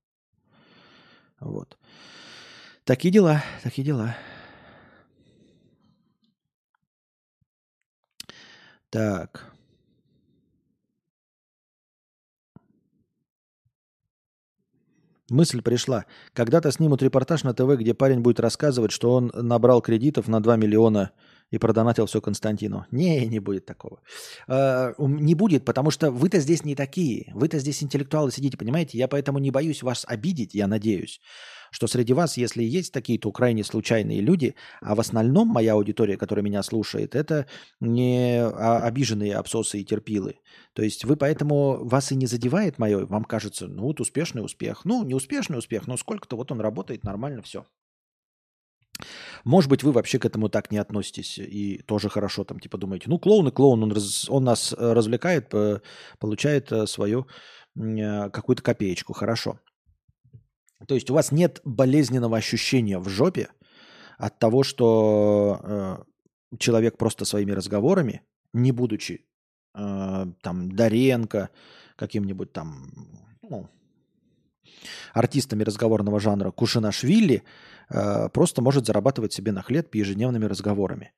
[1.40, 1.78] Вот.
[2.84, 4.16] Такие дела, такие дела.
[8.90, 9.55] Так.
[15.28, 16.04] Мысль пришла.
[16.34, 20.56] Когда-то снимут репортаж на ТВ, где парень будет рассказывать, что он набрал кредитов на 2
[20.56, 21.10] миллиона
[21.50, 22.86] и продонатил все Константину.
[22.90, 24.00] Не, не будет такого.
[24.48, 27.32] Э, не будет, потому что вы-то здесь не такие.
[27.34, 28.98] Вы-то здесь интеллектуалы сидите, понимаете?
[28.98, 31.20] Я поэтому не боюсь вас обидеть, я надеюсь
[31.70, 36.42] что среди вас, если есть такие-то крайне случайные люди, а в основном моя аудитория, которая
[36.42, 37.46] меня слушает, это
[37.80, 40.36] не а, обиженные абсосы и терпилы.
[40.72, 44.84] То есть вы поэтому, вас и не задевает мое, вам кажется, ну вот успешный успех.
[44.84, 47.66] Ну, не успешный успех, но сколько-то вот он работает нормально, все.
[49.44, 53.06] Может быть, вы вообще к этому так не относитесь и тоже хорошо там типа думаете,
[53.08, 55.52] ну клоун и клоун, он, раз, он нас э, развлекает,
[56.18, 57.26] получает э, свою
[57.76, 59.60] э, какую-то копеечку, хорошо.
[60.86, 63.48] То есть у вас нет болезненного ощущения в жопе
[64.18, 68.22] от того, что э, человек просто своими разговорами,
[68.52, 69.26] не будучи
[69.74, 71.50] э, там Даренко,
[71.96, 72.90] каким-нибудь там
[73.42, 73.68] ну,
[75.16, 77.42] артистами разговорного жанра Кушинашвили,
[77.90, 81.12] э, просто может зарабатывать себе на хлеб ежедневными разговорами.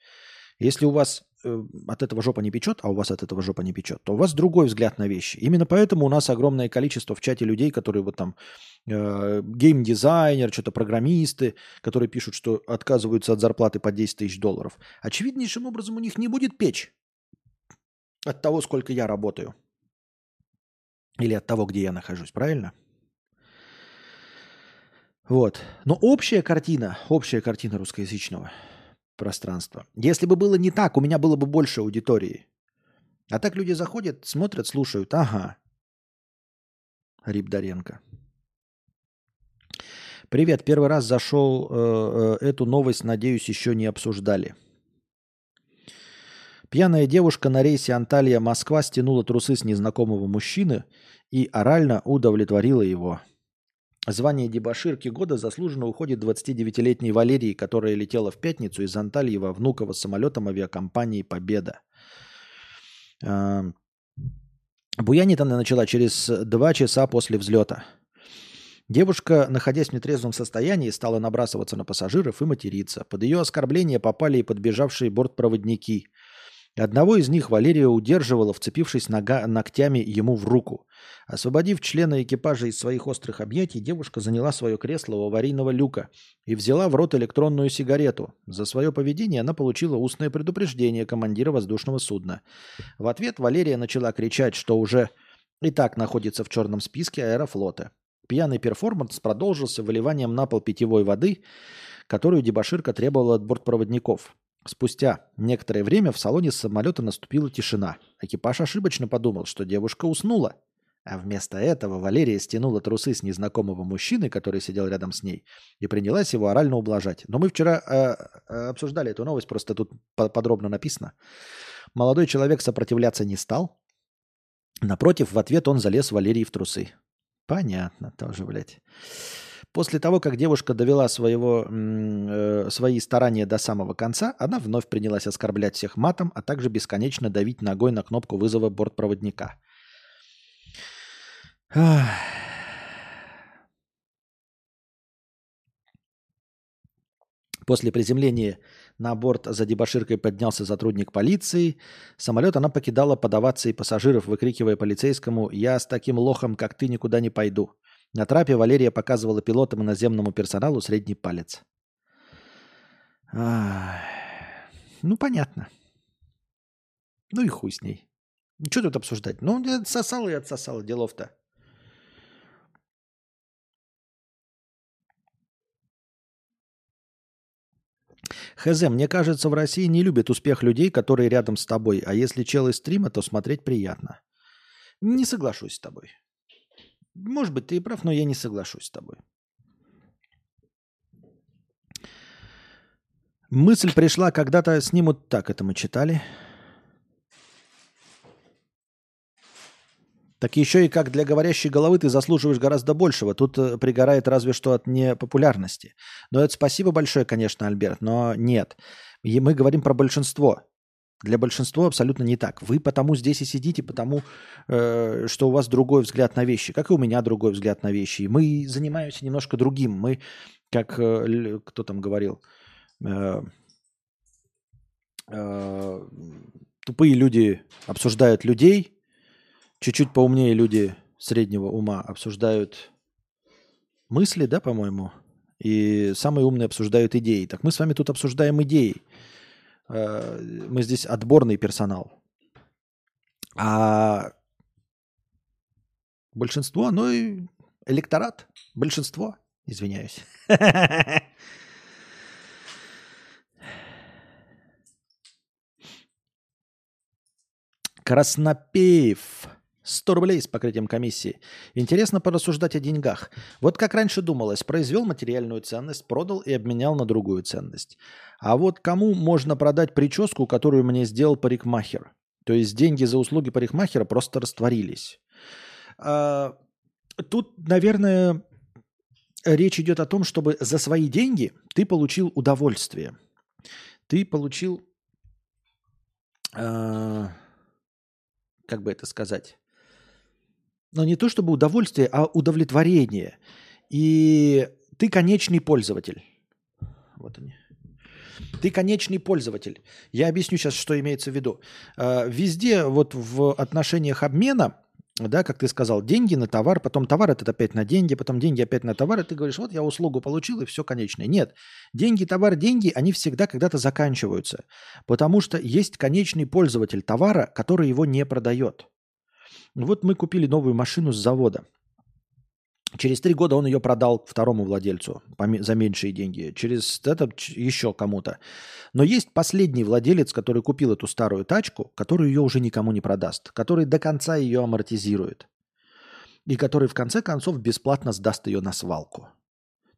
[0.61, 3.63] Если у вас э, от этого жопа не печет, а у вас от этого жопа
[3.63, 5.37] не печет, то у вас другой взгляд на вещи.
[5.39, 8.37] Именно поэтому у нас огромное количество в чате людей, которые вот там
[8.87, 14.79] э, геймдизайнер, что-то программисты, которые пишут, что отказываются от зарплаты по 10 тысяч долларов.
[15.03, 16.93] Очевиднейшим образом у них не будет печь
[18.27, 19.55] от того, сколько я работаю.
[21.21, 22.73] Или от того, где я нахожусь, правильно?
[25.29, 25.61] Вот.
[25.85, 28.51] Но общая картина, общая картина русскоязычного–
[29.17, 29.85] пространство.
[29.95, 32.47] Если бы было не так, у меня было бы больше аудитории.
[33.31, 35.13] А так люди заходят, смотрят, слушают.
[35.13, 35.57] Ага.
[37.27, 38.01] Рип Даренко.
[40.31, 41.69] Привет, первый раз зашел.
[41.71, 44.55] Э, э, эту новость, надеюсь, еще не обсуждали.
[46.71, 50.85] Пьяная девушка на рейсе Анталия-Москва стянула трусы с незнакомого мужчины
[51.31, 53.21] и орально удовлетворила его.
[54.11, 60.49] Звание дебаширки года заслуженно уходит 29-летней Валерии, которая летела в пятницу из Антальева Внуково самолетом
[60.49, 61.81] авиакомпании «Победа».
[64.97, 67.85] Буянит она начала через два часа после взлета.
[68.89, 73.05] Девушка, находясь в нетрезвом состоянии, стала набрасываться на пассажиров и материться.
[73.05, 76.07] Под ее оскорбление попали и подбежавшие бортпроводники–
[76.79, 80.87] Одного из них Валерия удерживала, вцепившись нога, ногтями ему в руку.
[81.27, 86.09] Освободив члена экипажа из своих острых объятий, девушка заняла свое кресло у аварийного люка
[86.47, 88.33] и взяла в рот электронную сигарету.
[88.47, 92.43] За свое поведение она получила устное предупреждение командира воздушного судна.
[92.97, 95.11] В ответ Валерия начала кричать, что уже
[95.61, 97.91] и так находится в черном списке аэрофлота.
[98.29, 101.43] Пьяный перформанс продолжился выливанием на пол питьевой воды,
[102.07, 104.37] которую дебаширка требовала от бортпроводников.
[104.67, 107.97] Спустя некоторое время в салоне самолета наступила тишина.
[108.21, 110.57] Экипаж ошибочно подумал, что девушка уснула.
[111.05, 115.45] А вместо этого Валерия стянула трусы с незнакомого мужчины, который сидел рядом с ней,
[115.79, 117.25] и принялась его орально ублажать.
[117.29, 118.17] Но мы вчера э,
[118.53, 121.15] э обсуждали эту новость, просто тут подробно написано.
[121.95, 123.81] Молодой человек сопротивляться не стал.
[124.83, 126.91] Напротив, в ответ он залез Валерии в трусы.
[127.47, 128.81] Понятно, тоже, блядь.
[129.73, 135.27] После того, как девушка довела своего, э, свои старания до самого конца, она вновь принялась
[135.27, 139.57] оскорблять всех матом, а также бесконечно давить ногой на кнопку вызова бортпроводника.
[147.67, 148.59] После приземления
[148.97, 151.77] на борт за дебаширкой поднялся сотрудник полиции.
[152.17, 157.21] Самолет она покидала под овацией пассажиров, выкрикивая полицейскому «Я с таким лохом, как ты, никуда
[157.21, 157.75] не пойду».
[158.15, 161.63] На трапе Валерия показывала пилотам и наземному персоналу средний палец.
[165.03, 165.69] Ну, понятно.
[167.33, 168.09] Ну и хуй с ней.
[168.71, 169.43] Что тут обсуждать?
[169.43, 171.31] Ну, отсосал и отсосал, делов-то.
[178.57, 182.43] Хз, мне кажется, в России не любят успех людей, которые рядом с тобой, а если
[182.43, 184.21] чел из стрима, то смотреть приятно.
[185.01, 186.11] Не соглашусь с тобой.
[187.27, 189.17] Может быть, ты и прав, но я не соглашусь с тобой.
[193.51, 196.23] Мысль пришла, когда-то снимут так, это мы читали.
[200.39, 203.35] Так еще и как для говорящей головы ты заслуживаешь гораздо большего.
[203.35, 205.95] Тут э, пригорает разве что от непопулярности.
[206.31, 208.77] Но это спасибо большое, конечно, Альберт, но нет.
[209.23, 210.63] И мы говорим про большинство.
[211.23, 212.63] Для большинства абсолютно не так.
[212.63, 214.23] Вы потому здесь и сидите, потому
[214.69, 217.91] э, что у вас другой взгляд на вещи, как и у меня другой взгляд на
[217.91, 218.29] вещи.
[218.29, 219.93] Мы занимаемся немножко другим.
[219.93, 220.21] Мы,
[220.71, 222.41] как э, кто там говорил,
[223.05, 223.43] э,
[225.29, 226.09] э,
[226.87, 228.93] тупые люди обсуждают людей,
[229.81, 232.93] чуть-чуть поумнее люди среднего ума обсуждают
[234.09, 235.11] мысли, да, по-моему,
[235.59, 237.47] и самые умные обсуждают идеи.
[237.47, 239.03] Так мы с вами тут обсуждаем идеи.
[239.89, 242.13] Э, мы здесь отборный персонал.
[243.57, 244.33] А
[246.33, 247.47] большинство, ну и
[247.87, 249.37] электорат, большинство,
[249.67, 250.25] извиняюсь.
[258.05, 259.49] Краснопеев.
[259.89, 261.41] 100 рублей с покрытием комиссии.
[261.75, 263.31] Интересно порассуждать о деньгах.
[263.61, 267.99] Вот как раньше думалось, произвел материальную ценность, продал и обменял на другую ценность.
[268.41, 272.13] А вот кому можно продать прическу, которую мне сделал парикмахер?
[272.45, 275.21] То есть деньги за услуги парикмахера просто растворились.
[275.99, 276.57] А,
[277.29, 278.43] тут, наверное,
[279.45, 283.17] речь идет о том, чтобы за свои деньги ты получил удовольствие.
[284.07, 284.81] Ты получил,
[286.55, 287.33] а,
[288.67, 289.59] как бы это сказать,
[290.93, 293.39] но не то чтобы удовольствие, а удовлетворение.
[293.91, 296.23] И ты конечный пользователь.
[297.17, 297.55] Вот они.
[298.63, 299.83] Ты конечный пользователь.
[300.13, 301.61] Я объясню сейчас, что имеется в виду.
[301.97, 304.77] А, везде вот в отношениях обмена,
[305.19, 308.63] да, как ты сказал, деньги на товар, потом товар это опять на деньги, потом деньги
[308.63, 311.27] опять на товар, и ты говоришь, вот я услугу получил, и все конечное.
[311.27, 311.55] Нет,
[311.93, 314.65] деньги, товар, деньги, они всегда когда-то заканчиваются,
[315.07, 318.87] потому что есть конечный пользователь товара, который его не продает.
[319.85, 321.65] Вот мы купили новую машину с завода.
[322.97, 326.53] Через три года он ее продал второму владельцу за меньшие деньги.
[326.57, 328.39] Через это еще кому-то.
[328.93, 333.53] Но есть последний владелец, который купил эту старую тачку, который ее уже никому не продаст,
[333.53, 335.47] который до конца ее амортизирует.
[336.47, 339.29] И который в конце концов бесплатно сдаст ее на свалку.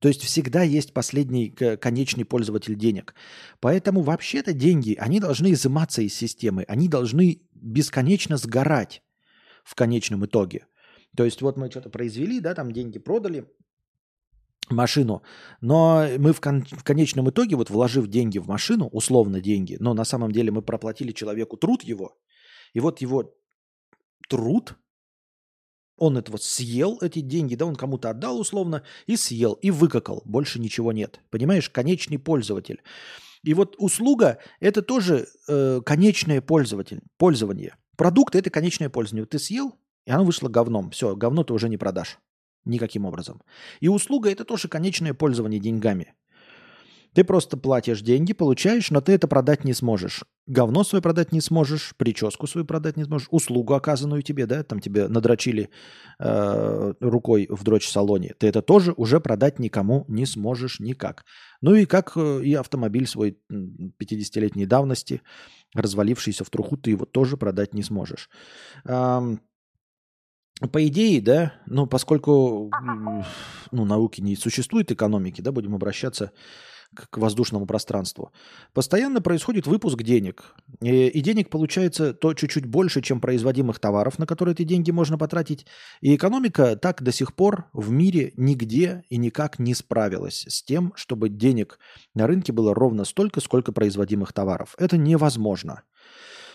[0.00, 3.14] То есть всегда есть последний конечный пользователь денег.
[3.60, 9.02] Поэтому вообще-то деньги, они должны изыматься из системы, они должны бесконечно сгорать
[9.64, 10.66] в конечном итоге.
[11.16, 13.46] То есть вот мы что-то произвели, да, там деньги продали,
[14.68, 15.22] машину,
[15.60, 19.94] но мы в, кон- в конечном итоге, вот вложив деньги в машину, условно деньги, но
[19.94, 22.16] на самом деле мы проплатили человеку труд его,
[22.72, 23.34] и вот его
[24.28, 24.76] труд,
[25.96, 30.22] он это вот съел, эти деньги, да, он кому-то отдал условно, и съел, и выкакал,
[30.24, 31.20] больше ничего нет.
[31.30, 32.80] Понимаешь, конечный пользователь.
[33.42, 37.76] И вот услуга– это тоже э, конечное пользователь, пользование.
[38.00, 39.26] Продукт– это конечное пользование.
[39.26, 39.76] Ты съел,
[40.06, 40.90] и оно вышло говном.
[40.90, 42.18] Все, говно ты уже не продашь.
[42.64, 43.42] Никаким образом.
[43.80, 46.14] И услуга– это тоже конечное пользование деньгами.
[47.14, 50.24] Ты просто платишь деньги, получаешь, но ты это продать не сможешь.
[50.46, 54.80] Говно свое продать не сможешь, прическу свою продать не сможешь, услугу оказанную тебе, да, там
[54.80, 55.70] тебе надрочили
[56.18, 58.34] э, рукой в дрочь-салоне.
[58.38, 61.24] Ты это тоже уже продать никому не сможешь никак.
[61.60, 65.22] Ну и как э, и автомобиль свой 50-летней давности–
[65.74, 68.28] развалившийся в труху, ты его тоже продать не сможешь.
[68.84, 69.38] по
[70.74, 72.70] идее, да, ну, поскольку
[73.70, 76.32] ну, науки не существует экономики, да, будем обращаться
[76.94, 78.32] к воздушному пространству.
[78.72, 80.54] Постоянно происходит выпуск денег.
[80.80, 85.16] И, и денег получается то чуть-чуть больше, чем производимых товаров, на которые эти деньги можно
[85.16, 85.66] потратить.
[86.00, 90.92] И экономика так до сих пор в мире нигде и никак не справилась с тем,
[90.96, 91.78] чтобы денег
[92.14, 94.74] на рынке было ровно столько, сколько производимых товаров.
[94.78, 95.82] Это невозможно.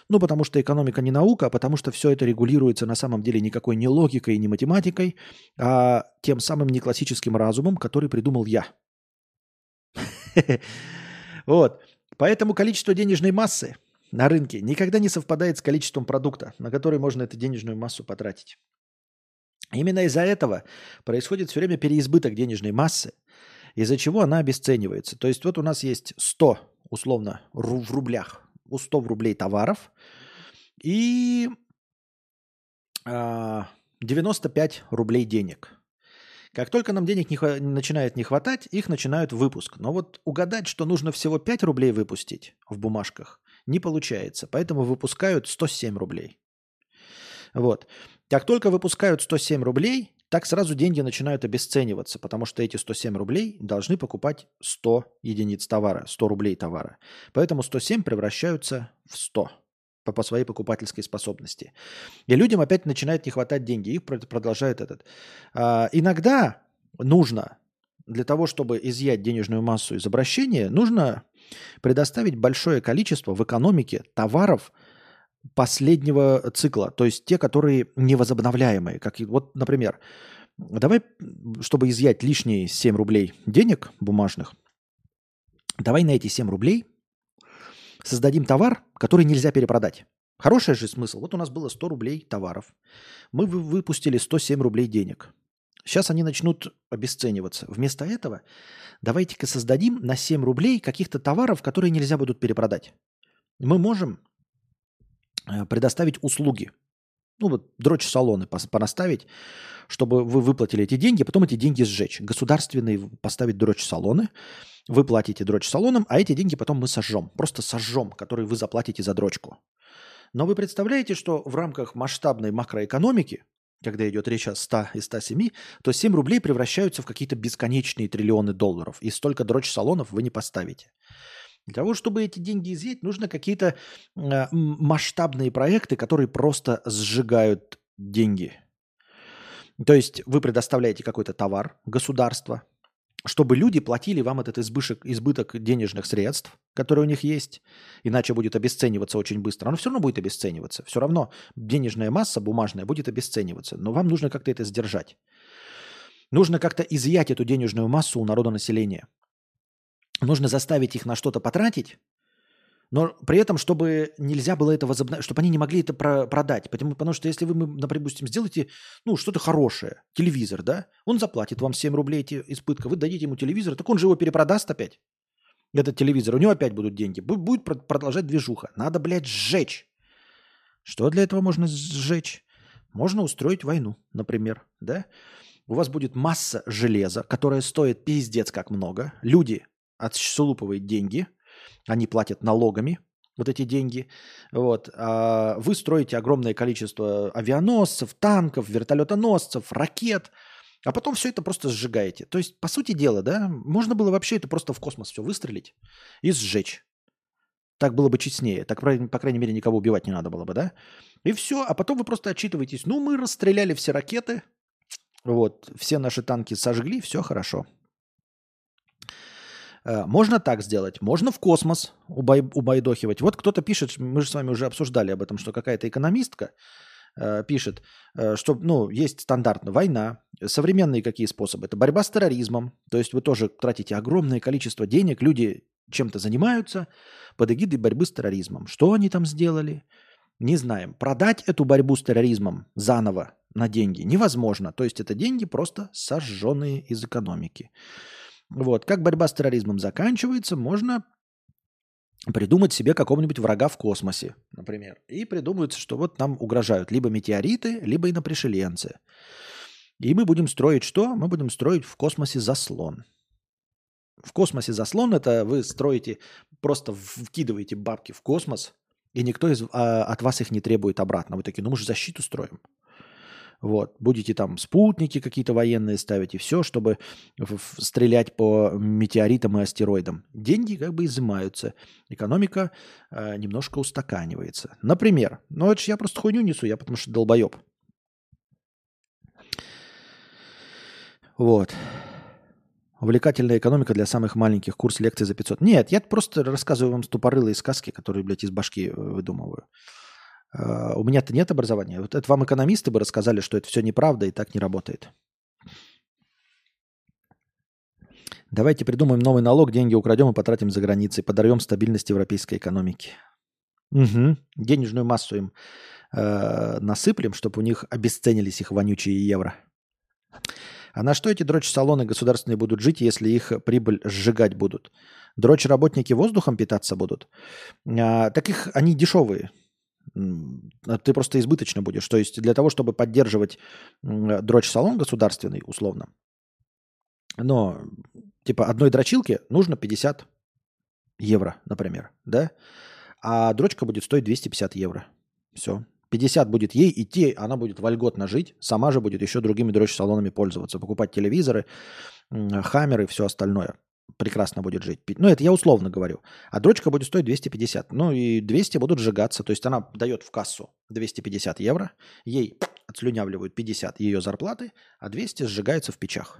[0.07, 3.41] Ну, потому что экономика не наука, а потому что все это регулируется на самом деле
[3.41, 5.15] никакой не логикой, не математикой,
[5.57, 8.67] а тем самым не классическим разумом, который придумал я–
[11.45, 11.81] Вот.
[12.17, 13.75] Поэтому количество денежной массы
[14.11, 18.57] на рынке никогда не совпадает с количеством продукта, на который можно эту денежную массу потратить.
[19.71, 20.63] Именно из-за этого
[21.03, 23.13] происходит все время переизбыток денежной массы,
[23.75, 25.17] из-за чего она обесценивается.
[25.17, 26.59] То есть вот у нас есть 100,
[26.89, 29.91] условно, в рублях, у 100 рублей товаров
[30.81, 31.49] и
[33.05, 35.71] 95 а, рублей денег.
[36.56, 39.76] Как только нам денег не начинает не хватать, их начинают выпуск.
[39.78, 44.47] Но вот угадать, что нужно всего 5 рублей выпустить в бумажках, не получается.
[44.47, 46.39] Поэтому выпускают 107 рублей.
[47.53, 47.88] Вот.
[48.30, 53.58] Как только выпускают 107 рублей, так сразу деньги начинают обесцениваться, потому что эти 107 рублей
[53.60, 56.97] должны покупать 100 единиц товара, 100 рублей товара.
[57.34, 59.51] Поэтому 107 превращаются в 100
[60.06, 61.74] по, по своей покупательской способности.
[62.28, 65.03] И людям опять начинает не хватать деньги, их продолжает этот.
[65.53, 66.62] А, иногда
[66.97, 67.58] нужно
[68.08, 71.24] для того, чтобы изъять денежную массу из обращения, нужно
[71.82, 74.72] предоставить большое количество в экономике товаров
[75.53, 78.99] последнего цикла, то есть те, которые невозобновляемые.
[78.99, 79.99] Как, вот, например,
[80.58, 81.01] давай,
[81.62, 84.53] чтобы изъять лишние 7 рублей денег бумажных,
[85.78, 86.86] давай на эти 7 рублей
[88.06, 90.06] создадим товар, который нельзя перепродать.
[90.38, 91.20] Хороший же смысл.
[91.22, 92.74] Вот у нас было 100 рублей товаров.
[93.32, 95.34] Мы выпустили 107 рублей денег.
[95.86, 97.66] Сейчас они начнут обесцениваться.
[97.70, 98.41] Вместо этого
[99.01, 102.93] давайте-ка создадим на 7 рублей каких-то товаров, которые нельзя будут перепродать.
[103.60, 104.20] Мы можем
[105.47, 106.72] э, предоставить услуги.
[107.39, 109.28] Ну вот дрочь-салоны понаставить,
[109.88, 112.20] чтобы вы выплатили эти деньги, а потом эти деньги сжечь.
[112.22, 114.30] Государственные поставить дрочь-салоны–
[114.88, 117.29] вы платите дрочь салоном, а эти деньги потом мы сожжем.
[117.38, 119.57] Просто сожжем, которые вы заплатите за дрочку.
[120.33, 123.43] Но вы представляете, что в рамках масштабной макроэкономики,
[123.83, 125.49] когда идет речь о 100 и 107,
[125.83, 128.97] то 7 рублей превращаются в какие-то бесконечные триллионы долларов.
[129.01, 130.91] И столько дрочь салонов вы не поставите.
[131.65, 133.75] Для того, чтобы эти деньги изъять, нужно какие-то
[134.15, 138.53] э, масштабные проекты, которые просто сжигают деньги.
[139.83, 142.63] То есть вы предоставляете какой-то товар, государство,
[143.26, 147.61] чтобы люди платили вам этот избышек, избыток денежных средств, которые у них есть,
[148.03, 149.69] иначе будет обесцениваться очень быстро.
[149.69, 150.84] Оно все равно будет обесцениваться.
[150.86, 153.78] Все равно денежная масса бумажная будет обесцениваться.
[153.78, 155.17] Но вам нужно как-то это сдержать.
[156.32, 159.07] Нужно как-то изъять эту денежную массу у народа населения.
[160.21, 161.97] Нужно заставить их на что-то потратить,
[162.96, 166.70] но при этом, чтобы нельзя было это возобновить, чтобы они не могли это про- продать.
[166.70, 168.70] Потому, потому что если вы, допустим, сделаете
[169.04, 173.36] ну, что-то хорошее, телевизор, да, он заплатит вам 7 рублей эти избытка, вы дадите ему
[173.36, 175.02] телевизор, так он же его перепродаст опять,
[175.74, 177.20] этот телевизор, у него опять будут деньги.
[177.20, 178.72] Будет продолжать движуха.
[178.78, 179.89] Надо, блядь, сжечь.
[180.82, 182.46] Что для этого можно сжечь?
[182.93, 185.04] Можно устроить войну, например, да?
[185.68, 189.12] У вас будет масса железа, которая стоит пиздец как много.
[189.22, 189.66] Люди
[189.98, 191.28] отшлупывают деньги–
[191.88, 192.99] они платят налогами
[193.37, 194.08] вот эти деньги.
[194.51, 194.89] Вот.
[194.93, 200.32] А вы строите огромное количество авианосцев, танков, вертолетоносцев, ракет,
[200.86, 202.25] а потом все это просто сжигаете.
[202.25, 205.75] То есть, по сути дела, да, можно было вообще это просто в космос все выстрелить
[206.21, 206.86] и сжечь.
[207.78, 208.63] Так было бы честнее.
[208.63, 210.71] Так, по крайней мере, никого убивать не надо было бы, да?
[211.24, 212.86] И все, а потом вы просто отчитываетесь.
[212.86, 214.43] Ну, мы расстреляли все ракеты,
[215.25, 217.66] вот, все наши танки сожгли, все хорошо.
[219.86, 223.21] Э, можно так сделать, можно в космос убай, убайдохивать.
[223.21, 226.51] Вот кто-то пишет, мы же с вами уже обсуждали об этом, что какая-то экономистка
[227.16, 227.83] э, пишет,
[228.17, 231.67] э, что ну, есть стандартно война, современные какие способы?
[231.67, 236.87] Это борьба с терроризмом, то есть вы тоже тратите огромное количество денег, люди чем-то занимаются
[237.37, 238.66] под эгидой борьбы с терроризмом.
[238.66, 239.83] Что они там сделали?
[240.39, 240.95] Не знаем.
[240.95, 244.74] Продать эту борьбу с терроризмом заново на деньги невозможно.
[244.74, 247.70] То есть это деньги просто сожженные из экономики.
[248.50, 248.86] Вот.
[248.86, 251.04] Как борьба с терроризмом заканчивается, можно
[252.34, 254.97] придумать себе какого-нибудь врага в космосе, например.
[255.08, 259.00] И придумывается, что вот нам угрожают либо метеориты, либо инопришеленцы.
[260.00, 261.16] И мы будем строить что?
[261.16, 263.04] Мы будем строить в космосе заслон.
[264.24, 266.20] В космосе заслон это вы строите,
[266.62, 268.74] просто вкидываете бабки в космос,
[269.13, 271.38] и никто из, а, от вас их не требует обратно.
[271.38, 272.59] Вы такие, ну мы же защиту строим.
[273.61, 273.95] Вот.
[273.99, 276.97] Будете там спутники какие-то военные ставить и все, чтобы
[277.77, 280.25] стрелять по метеоритам и астероидам.
[280.33, 281.73] Деньги как бы изымаются.
[282.09, 282.71] Экономика
[283.11, 284.77] э, немножко устаканивается.
[284.82, 287.55] Например, ну это же я просто хуйню несу, я потому что долбоеб.
[291.37, 291.73] Вот.
[293.01, 294.77] Увлекательная экономика для самых маленьких.
[294.77, 295.61] Курс лекций за 500.
[295.61, 299.65] Нет, я просто рассказываю вам тупорылые сказки, которые, блядь, из башки э, выдумываю.
[300.57, 301.99] Uh, у меня-то нет образования.
[301.99, 305.09] Вот это вам экономисты бы рассказали, что это все неправда и так не работает.
[308.51, 313.09] Давайте придумаем новый налог, деньги украдем и потратим за границей, подорвем стабильность европейской экономики.
[313.91, 314.37] Угу.
[314.55, 315.51] Денежную массу им
[316.13, 319.55] э, насыплем, чтобы у них обесценились их вонючие евро.
[320.93, 324.91] А на что эти дрочь-салоны государственные будут жить, если их прибыль сжигать будут?
[325.36, 327.27] Дрочь-работники воздухом питаться будут?
[327.86, 329.51] А, так их, они дешевые.
[330.13, 332.07] Ты просто избыточно будешь.
[332.07, 333.57] То есть для того, чтобы поддерживать
[334.01, 336.07] дрочь-салон государственный, условно,
[337.37, 337.82] но
[338.43, 340.25] типа одной дрочилки нужно 50
[341.19, 342.51] евро, например, да?
[343.21, 345.07] А дрочка будет стоить 250 евро.
[345.53, 345.83] Все.
[346.09, 350.79] 50 будет ей идти, она будет вольготно жить, сама же будет еще другими дрочь-салонами пользоваться,
[350.79, 351.65] покупать телевизоры,
[352.29, 353.75] хаммеры и все остальное.
[354.17, 355.01] Прекрасно будет жить.
[355.17, 356.21] Ну, это я условно говорю.
[356.50, 357.92] А дрочка будет стоить 250.
[357.92, 359.43] Ну, и 200 будут сжигаться.
[359.43, 361.92] То есть она дает в кассу 250 евро,
[362.24, 366.39] ей отслюнявливают 50 ее зарплаты, а 200 сжигаются в печах.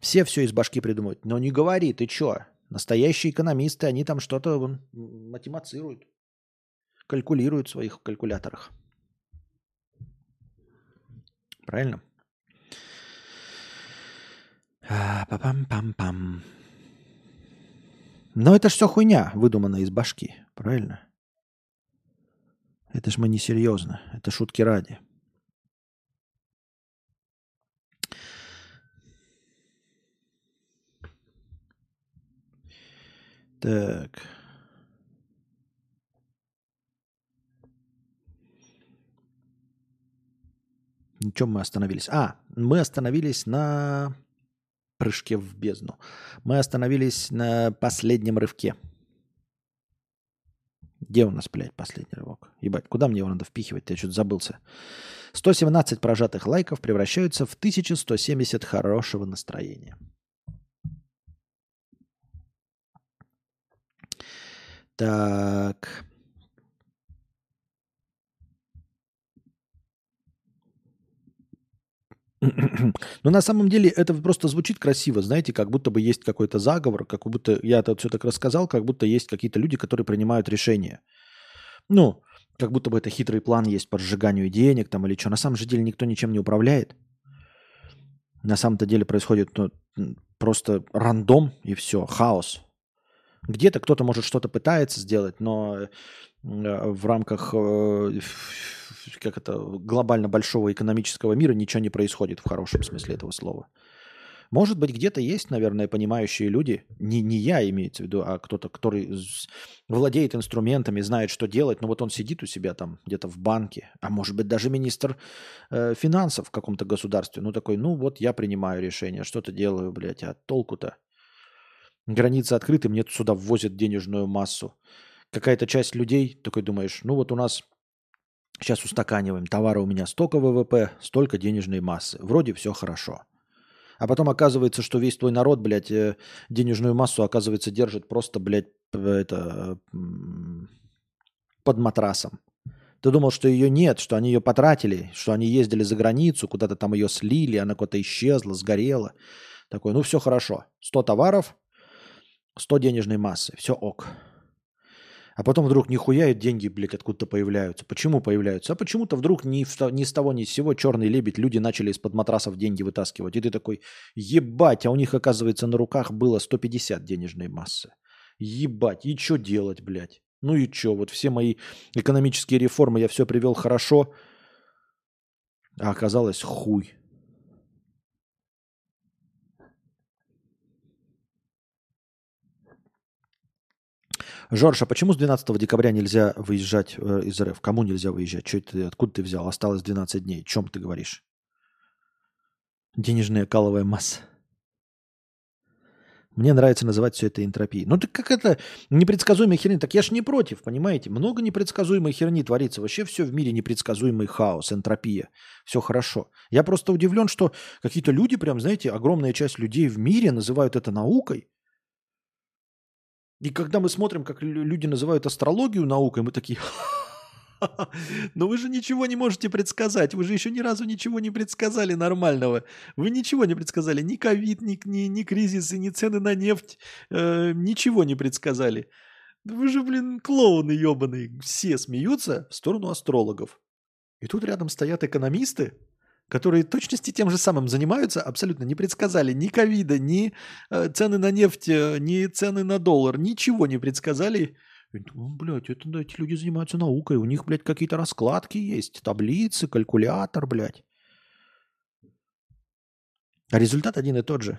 [0.00, 1.24] Все все из башки придумывают.
[1.26, 2.38] Но не говори, ты чё?
[2.70, 6.04] Настоящие экономисты, они там что-то математицируют
[7.10, 8.70] калькулируют в своих калькуляторах.
[11.66, 12.00] Правильно?
[14.92, 16.42] А, пам-пам-пам.
[18.34, 20.34] Но это ж все хуйня, выдуманная из башки.
[20.54, 21.00] Правильно?
[22.92, 24.00] Это ж мы не серьезно.
[24.12, 24.98] Это шутки ради.
[33.60, 34.22] Так.
[41.20, 42.08] На чем мы остановились?
[42.08, 44.16] А, мы остановились на
[45.00, 45.98] прыжке в бездну.
[46.44, 48.74] Мы остановились на последнем рывке.
[51.00, 52.50] Где у нас, блядь, последний рывок?
[52.60, 53.88] Ебать, куда мне его надо впихивать?
[53.88, 54.58] Я что-то забылся.
[55.32, 59.96] 117 прожатых лайков превращаются в 1170 хорошего настроения.
[64.96, 66.04] Так.
[72.40, 77.04] Но на самом деле это просто звучит красиво, знаете, как будто бы есть какой-то заговор,
[77.04, 81.00] как будто я это все так рассказал, как будто есть какие-то люди, которые принимают решения.
[81.88, 82.22] Ну,
[82.58, 85.30] как будто бы это хитрый план есть по сжиганию денег там или что.
[85.30, 86.94] На самом же деле никто ничем не управляет.
[88.42, 89.70] На самом-то деле происходит ну,
[90.38, 92.62] просто рандом и все, хаос.
[93.48, 95.88] Где-то кто-то может что-то пытается сделать, но
[96.42, 98.20] в рамках э,
[99.20, 103.68] как это, глобально большого экономического мира ничего не происходит в хорошем смысле этого слова.
[104.50, 108.68] Может быть, где-то есть, наверное, понимающие люди, не, не я имеется в виду, а кто-то,
[108.68, 109.16] который
[109.88, 113.90] владеет инструментами, знает, что делать, но вот он сидит у себя там где-то в банке,
[114.00, 115.16] а может быть, даже министр
[115.70, 120.24] э, финансов в каком-то государстве, ну такой, ну вот я принимаю решение, что-то делаю, блядь,
[120.24, 120.96] а толку-то?
[122.08, 124.74] Границы открыты, мне сюда ввозят денежную массу.
[125.30, 127.62] Какая-то часть людей, такой думаешь, ну вот у нас
[128.60, 129.46] Сейчас устаканиваем.
[129.46, 132.18] Товары у меня столько ВВП, столько денежной массы.
[132.20, 133.22] Вроде все хорошо.
[133.98, 136.16] А потом оказывается, что весь твой народ, блядь, э,
[136.50, 139.78] денежную массу, оказывается, держит просто, блядь, это,
[141.64, 142.40] под матрасом.
[143.00, 146.76] Ты думал, что ее нет, что они ее потратили, что они ездили за границу, куда-то
[146.76, 149.12] там ее слили, она куда-то исчезла, сгорела.
[149.70, 150.64] Такой, ну все хорошо.
[150.80, 151.56] 100 товаров,
[152.58, 153.54] 100 денежной массы.
[153.56, 154.06] Все ок.
[155.40, 157.86] А потом вдруг нихуя и деньги, блядь, откуда-то появляются.
[157.86, 158.74] Почему появляются?
[158.74, 162.12] А почему-то вдруг ни, ни с того ни с сего черный лебедь люди начали из-под
[162.12, 163.36] матрасов деньги вытаскивать.
[163.36, 163.80] И ты такой,
[164.14, 167.88] ебать, а у них, оказывается, на руках было 150 денежной массы.
[168.38, 170.20] Ебать, и что делать, блядь?
[170.42, 171.54] Ну и что, вот все мои
[171.96, 174.12] экономические реформы я все привел хорошо,
[175.80, 176.99] а оказалось хуй.
[184.50, 187.60] Жорж, а почему с 12 декабря нельзя выезжать э, из РФ?
[187.60, 188.48] Кому нельзя выезжать?
[188.48, 189.46] Что это, откуда ты взял?
[189.46, 190.42] Осталось 12 дней.
[190.44, 191.24] Чем ты говоришь?
[192.96, 194.20] Денежная каловая масса.
[196.34, 197.86] Мне нравится называть все это энтропией.
[197.86, 198.58] Ну так как это
[198.88, 199.78] непредсказуемая херня?
[199.78, 201.10] Так я ж не против, понимаете?
[201.10, 202.80] Много непредсказуемой херни творится.
[202.80, 205.28] Вообще все в мире непредсказуемый хаос, энтропия.
[205.64, 206.30] Все хорошо.
[206.50, 207.52] Я просто удивлен, что
[207.82, 211.48] какие-то люди, прям, знаете, огромная часть людей в мире называют это наукой.
[213.40, 216.58] И когда мы смотрим, как люди называют астрологию наукой, мы такие,
[218.34, 220.14] но вы же ничего не можете предсказать.
[220.14, 222.64] Вы же еще ни разу ничего не предсказали нормального.
[222.96, 224.02] Вы ничего не предсказали.
[224.02, 226.78] Ни ковид, ни, ни, ни кризисы, ни цены на нефть.
[227.10, 228.88] Э, ничего не предсказали.
[229.44, 231.30] Вы же, блин, клоуны ебаные.
[231.40, 233.58] Все смеются в сторону астрологов.
[234.20, 235.72] И тут рядом стоят экономисты,
[236.30, 240.32] которые точности тем же самым занимаются, абсолютно не предсказали ни ковида, ни
[240.70, 243.18] э, цены на нефть, э, ни цены на доллар.
[243.18, 244.56] Ничего не предсказали
[244.92, 249.68] ну, блядь, это, да, эти люди занимаются наукой, у них, блядь, какие-то раскладки есть, таблицы,
[249.68, 250.82] калькулятор, блядь.
[253.52, 254.58] А результат один и тот же.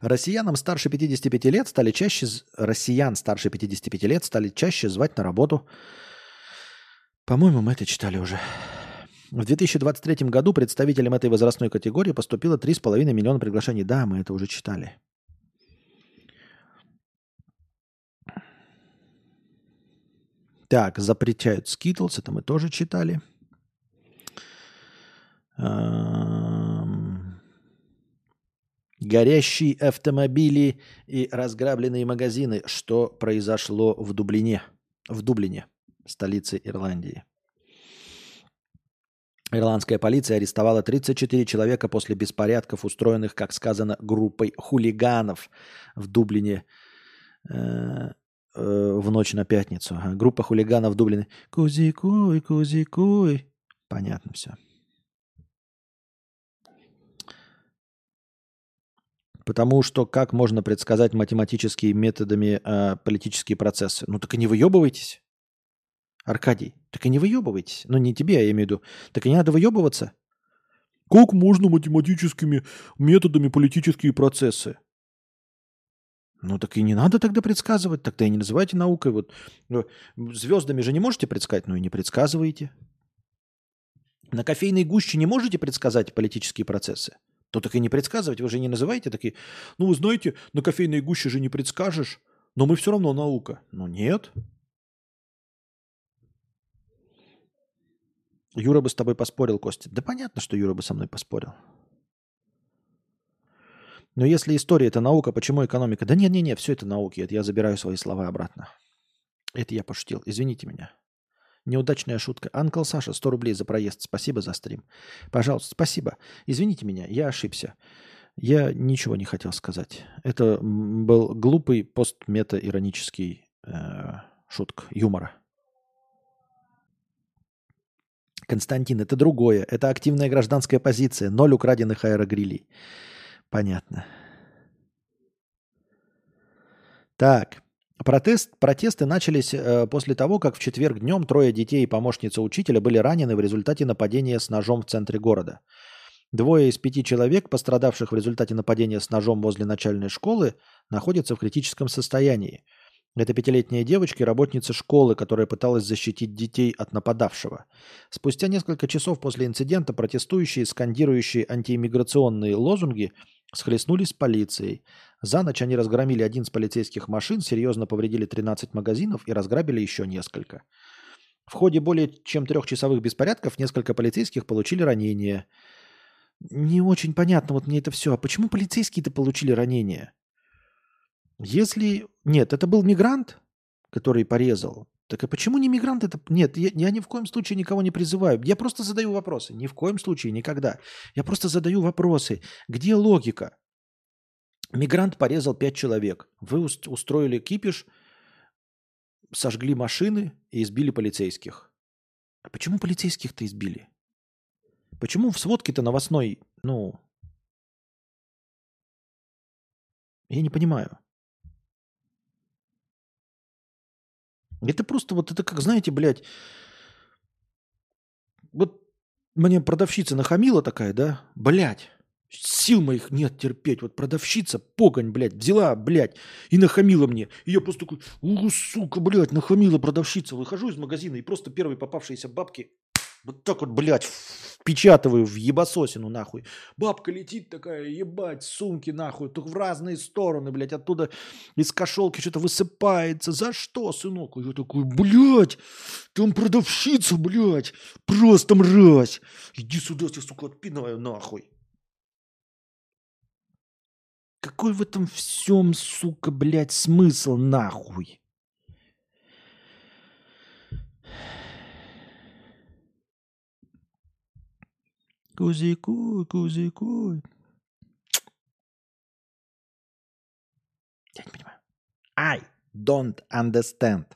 [0.00, 2.26] Россиянам старше 55 лет стали чаще...
[2.56, 5.66] Россиян старше 55 лет стали чаще звать на работу.
[7.26, 8.40] По-моему, мы это читали уже.
[9.30, 13.84] В 2023 году представителям этой возрастной категории поступило 3,5 миллиона приглашений.
[13.84, 14.98] Да, мы это уже читали.
[20.68, 23.20] Так, запрещают Skittles, это мы тоже читали.
[29.00, 32.62] Горящие автомобили и разграбленные магазины.
[32.66, 34.62] Что произошло в Дублине?
[35.08, 35.66] В Дублине,
[36.06, 37.24] столице Ирландии.
[39.52, 45.50] Ирландская полиция арестовала 34 человека после беспорядков, устроенных, как сказано, группой хулиганов
[45.96, 46.64] в Дублине
[47.48, 48.12] э, э,
[48.54, 49.98] в ночь на пятницу.
[50.14, 51.26] Группа хулиганов в Дублине.
[51.50, 53.46] Кузикуй, кузикуй.
[53.88, 54.54] Понятно все.
[59.44, 64.04] Потому что как можно предсказать математическими методами э, политические процессы?
[64.06, 65.22] Ну так и не выебывайтесь.
[66.24, 67.82] Аркадий, так и не выебывайтесь.
[67.86, 68.82] Ну, не тебе, а я имею в виду.
[69.12, 70.12] Так и не надо выебываться.
[71.10, 72.62] Как можно математическими
[72.98, 74.78] методами политические процессы?
[76.42, 79.12] Ну так и не надо тогда предсказывать, тогда и не называйте наукой.
[79.12, 79.32] Вот
[79.68, 79.84] ну,
[80.16, 82.70] звездами же не можете предсказать, ну и не предсказываете.
[84.30, 87.16] На кофейной гуще не можете предсказать политические процессы.
[87.50, 89.34] То так и не предсказывать, вы же не называете такие.
[89.78, 92.20] Ну вы знаете, на кофейной гуще же не предскажешь,
[92.54, 93.60] но мы все равно наука.
[93.72, 94.30] Ну нет.
[98.54, 99.88] Юра бы с тобой поспорил, Костя.
[99.90, 101.52] Да понятно, что Юра бы со мной поспорил.
[104.16, 106.04] Но если история– это наука, почему экономика?
[106.04, 107.20] Да нет-нет-нет, все это науки.
[107.20, 108.68] Это я забираю свои слова обратно.
[109.54, 110.22] Это я пошутил.
[110.26, 110.92] Извините меня.
[111.66, 112.48] Неудачная шутка.
[112.52, 114.02] Анкл Саша, 100 рублей за проезд.
[114.02, 114.84] Спасибо за стрим.
[115.30, 116.16] Пожалуйста, спасибо.
[116.46, 117.74] Извините меня, я ошибся.
[118.36, 120.04] Я ничего не хотел сказать.
[120.22, 124.12] Это был глупый постмета-иронический э,
[124.48, 125.32] шутка юмора.
[128.46, 129.64] Константин, это другое.
[129.68, 131.30] Это активная гражданская позиция.
[131.30, 132.66] Ноль украденных аэрогрилей.
[133.50, 134.06] Понятно.
[137.16, 137.62] Так.
[138.04, 142.80] Протест, протесты начались э, после того, как в четверг днем трое детей и помощница учителя
[142.80, 145.60] были ранены в результате нападения с ножом в центре города.
[146.32, 150.54] Двое из пяти человек, пострадавших в результате нападения с ножом возле начальной школы,
[150.88, 152.64] находятся в критическом состоянии–
[153.16, 157.64] это пятилетняя девочка и работница школы, которая пыталась защитить детей от нападавшего.
[158.08, 163.12] Спустя несколько часов после инцидента протестующие, скандирующие антииммиграционные лозунги,
[163.52, 164.84] схлестнулись с полицией.
[165.22, 170.06] За ночь они разгромили один из полицейских машин, серьезно повредили 13 магазинов и разграбили еще
[170.06, 170.62] несколько.
[171.46, 175.46] В ходе более чем трехчасовых беспорядков несколько полицейских получили ранения.
[176.50, 178.14] Не очень понятно вот мне это все.
[178.14, 180.14] А почему полицейские-то получили ранения?
[181.38, 182.06] Если...
[182.24, 183.38] Нет, это был мигрант,
[183.90, 184.86] который порезал.
[185.06, 186.20] Так а почему не мигрант это?
[186.28, 188.40] Нет, я, я ни в коем случае никого не призываю.
[188.44, 189.52] Я просто задаю вопросы.
[189.52, 190.78] Ни в коем случае, никогда.
[191.14, 192.40] Я просто задаю вопросы.
[192.68, 193.56] Где логика?
[194.72, 196.28] Мигрант порезал пять человек.
[196.40, 197.86] Вы устроили кипиш,
[199.32, 201.72] сожгли машины и избили полицейских.
[202.42, 203.88] А почему полицейских-то избили?
[205.00, 207.00] Почему в сводке-то новостной, ну...
[210.28, 210.98] Я не понимаю.
[214.60, 216.22] Это просто вот, это как, знаете, блядь,
[218.52, 218.80] вот
[219.34, 221.90] мне продавщица нахамила такая, да, блядь,
[222.30, 223.82] сил моих нет терпеть.
[223.82, 226.16] Вот продавщица, погонь, блядь, взяла, блядь,
[226.50, 227.28] и нахамила мне.
[227.44, 230.36] И я просто такой, у, сука, блядь, нахамила продавщица.
[230.36, 232.70] Выхожу из магазина и просто первые попавшиеся бабки
[233.24, 236.44] Вот так вот, блядь, впечатываю в ебасосину, нахуй.
[236.76, 239.28] Бабка летит такая, ебать, сумки, нахуй.
[239.28, 240.72] Только в разные стороны, блядь.
[240.72, 241.10] Оттуда
[241.56, 243.32] из кошелки что-то высыпается.
[243.32, 244.36] За что, сынок?
[244.36, 245.58] Я такой, блядь,
[246.12, 247.74] там продавщица, блядь.
[248.06, 249.20] Просто мразь.
[249.56, 251.50] Иди сюда, я, сука, отпинаю, нахуй.
[254.50, 258.20] Какой в этом всем, сука, блядь, смысл, нахуй?
[265.36, 267.22] Кузикуй, кузикуй.
[271.14, 271.58] Я не понимаю.
[272.16, 272.42] I
[272.74, 274.06] don't understand.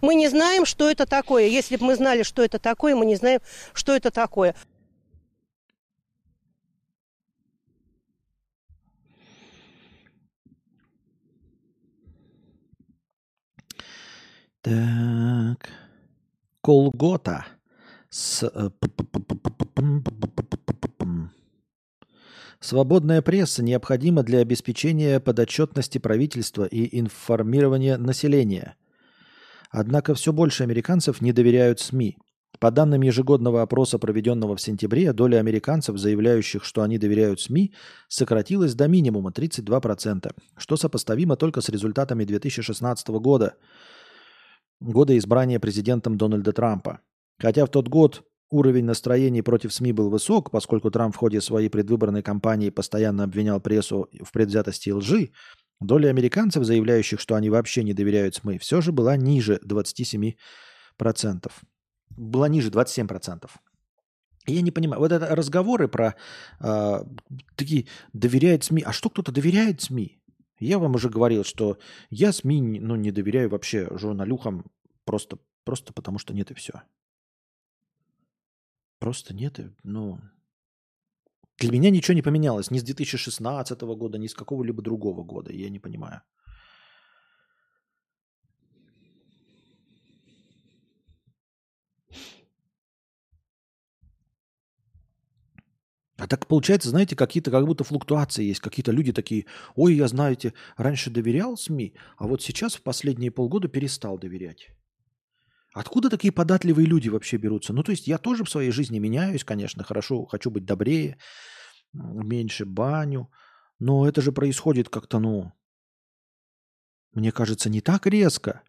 [0.00, 1.46] Мы не знаем, что это такое.
[1.46, 3.40] Если бы мы знали, что это такое, мы не знаем,
[3.72, 4.56] что это такое.
[14.62, 15.68] Так.
[16.60, 17.46] Колгота
[18.08, 18.48] с...
[22.60, 28.76] Свободная пресса необходима для обеспечения подотчетности правительства и информирования населения.
[29.72, 32.18] Однако все больше американцев не доверяют СМИ.
[32.60, 37.74] По данным ежегодного опроса, проведенного в сентябре, доля американцев, заявляющих, что они доверяют СМИ,
[38.06, 43.56] сократилась до минимума 32%, что сопоставимо только с результатами 2016 года,
[44.82, 47.00] года избрания президентом Дональда Трампа.
[47.38, 51.68] Хотя в тот год уровень настроений против СМИ был высок, поскольку Трамп в ходе своей
[51.68, 55.30] предвыборной кампании постоянно обвинял прессу в предвзятости и лжи,
[55.80, 60.34] доля американцев, заявляющих, что они вообще не доверяют СМИ, все же была ниже 27%.
[62.10, 63.48] Была ниже 27%.
[64.46, 66.16] Я не понимаю, вот это разговоры про
[66.60, 67.04] э,
[67.54, 68.82] такие доверяет СМИ.
[68.82, 70.20] А что кто-то доверяет СМИ?
[70.62, 71.78] Я вам уже говорил, что
[72.10, 74.64] я СМИ ну, не доверяю вообще журналюхам
[75.04, 76.82] просто, просто потому, что нет и все.
[79.00, 80.20] Просто нет, ну...
[81.58, 85.52] Для меня ничего не поменялось ни с 2016 года, ни с какого-либо другого года.
[85.52, 86.22] Я не понимаю.
[96.22, 98.60] А так получается, знаете, какие-то как будто флуктуации есть.
[98.60, 103.66] Какие-то люди такие, ой, я, знаете, раньше доверял СМИ, а вот сейчас в последние полгода
[103.66, 104.68] перестал доверять.
[105.74, 107.72] Откуда такие податливые люди вообще берутся?
[107.72, 111.18] Ну, то есть я тоже в своей жизни меняюсь, конечно, хорошо, хочу быть добрее,
[111.92, 113.28] меньше баню,
[113.80, 115.50] но это же происходит как-то, ну,
[117.14, 118.62] мне кажется, не так резко.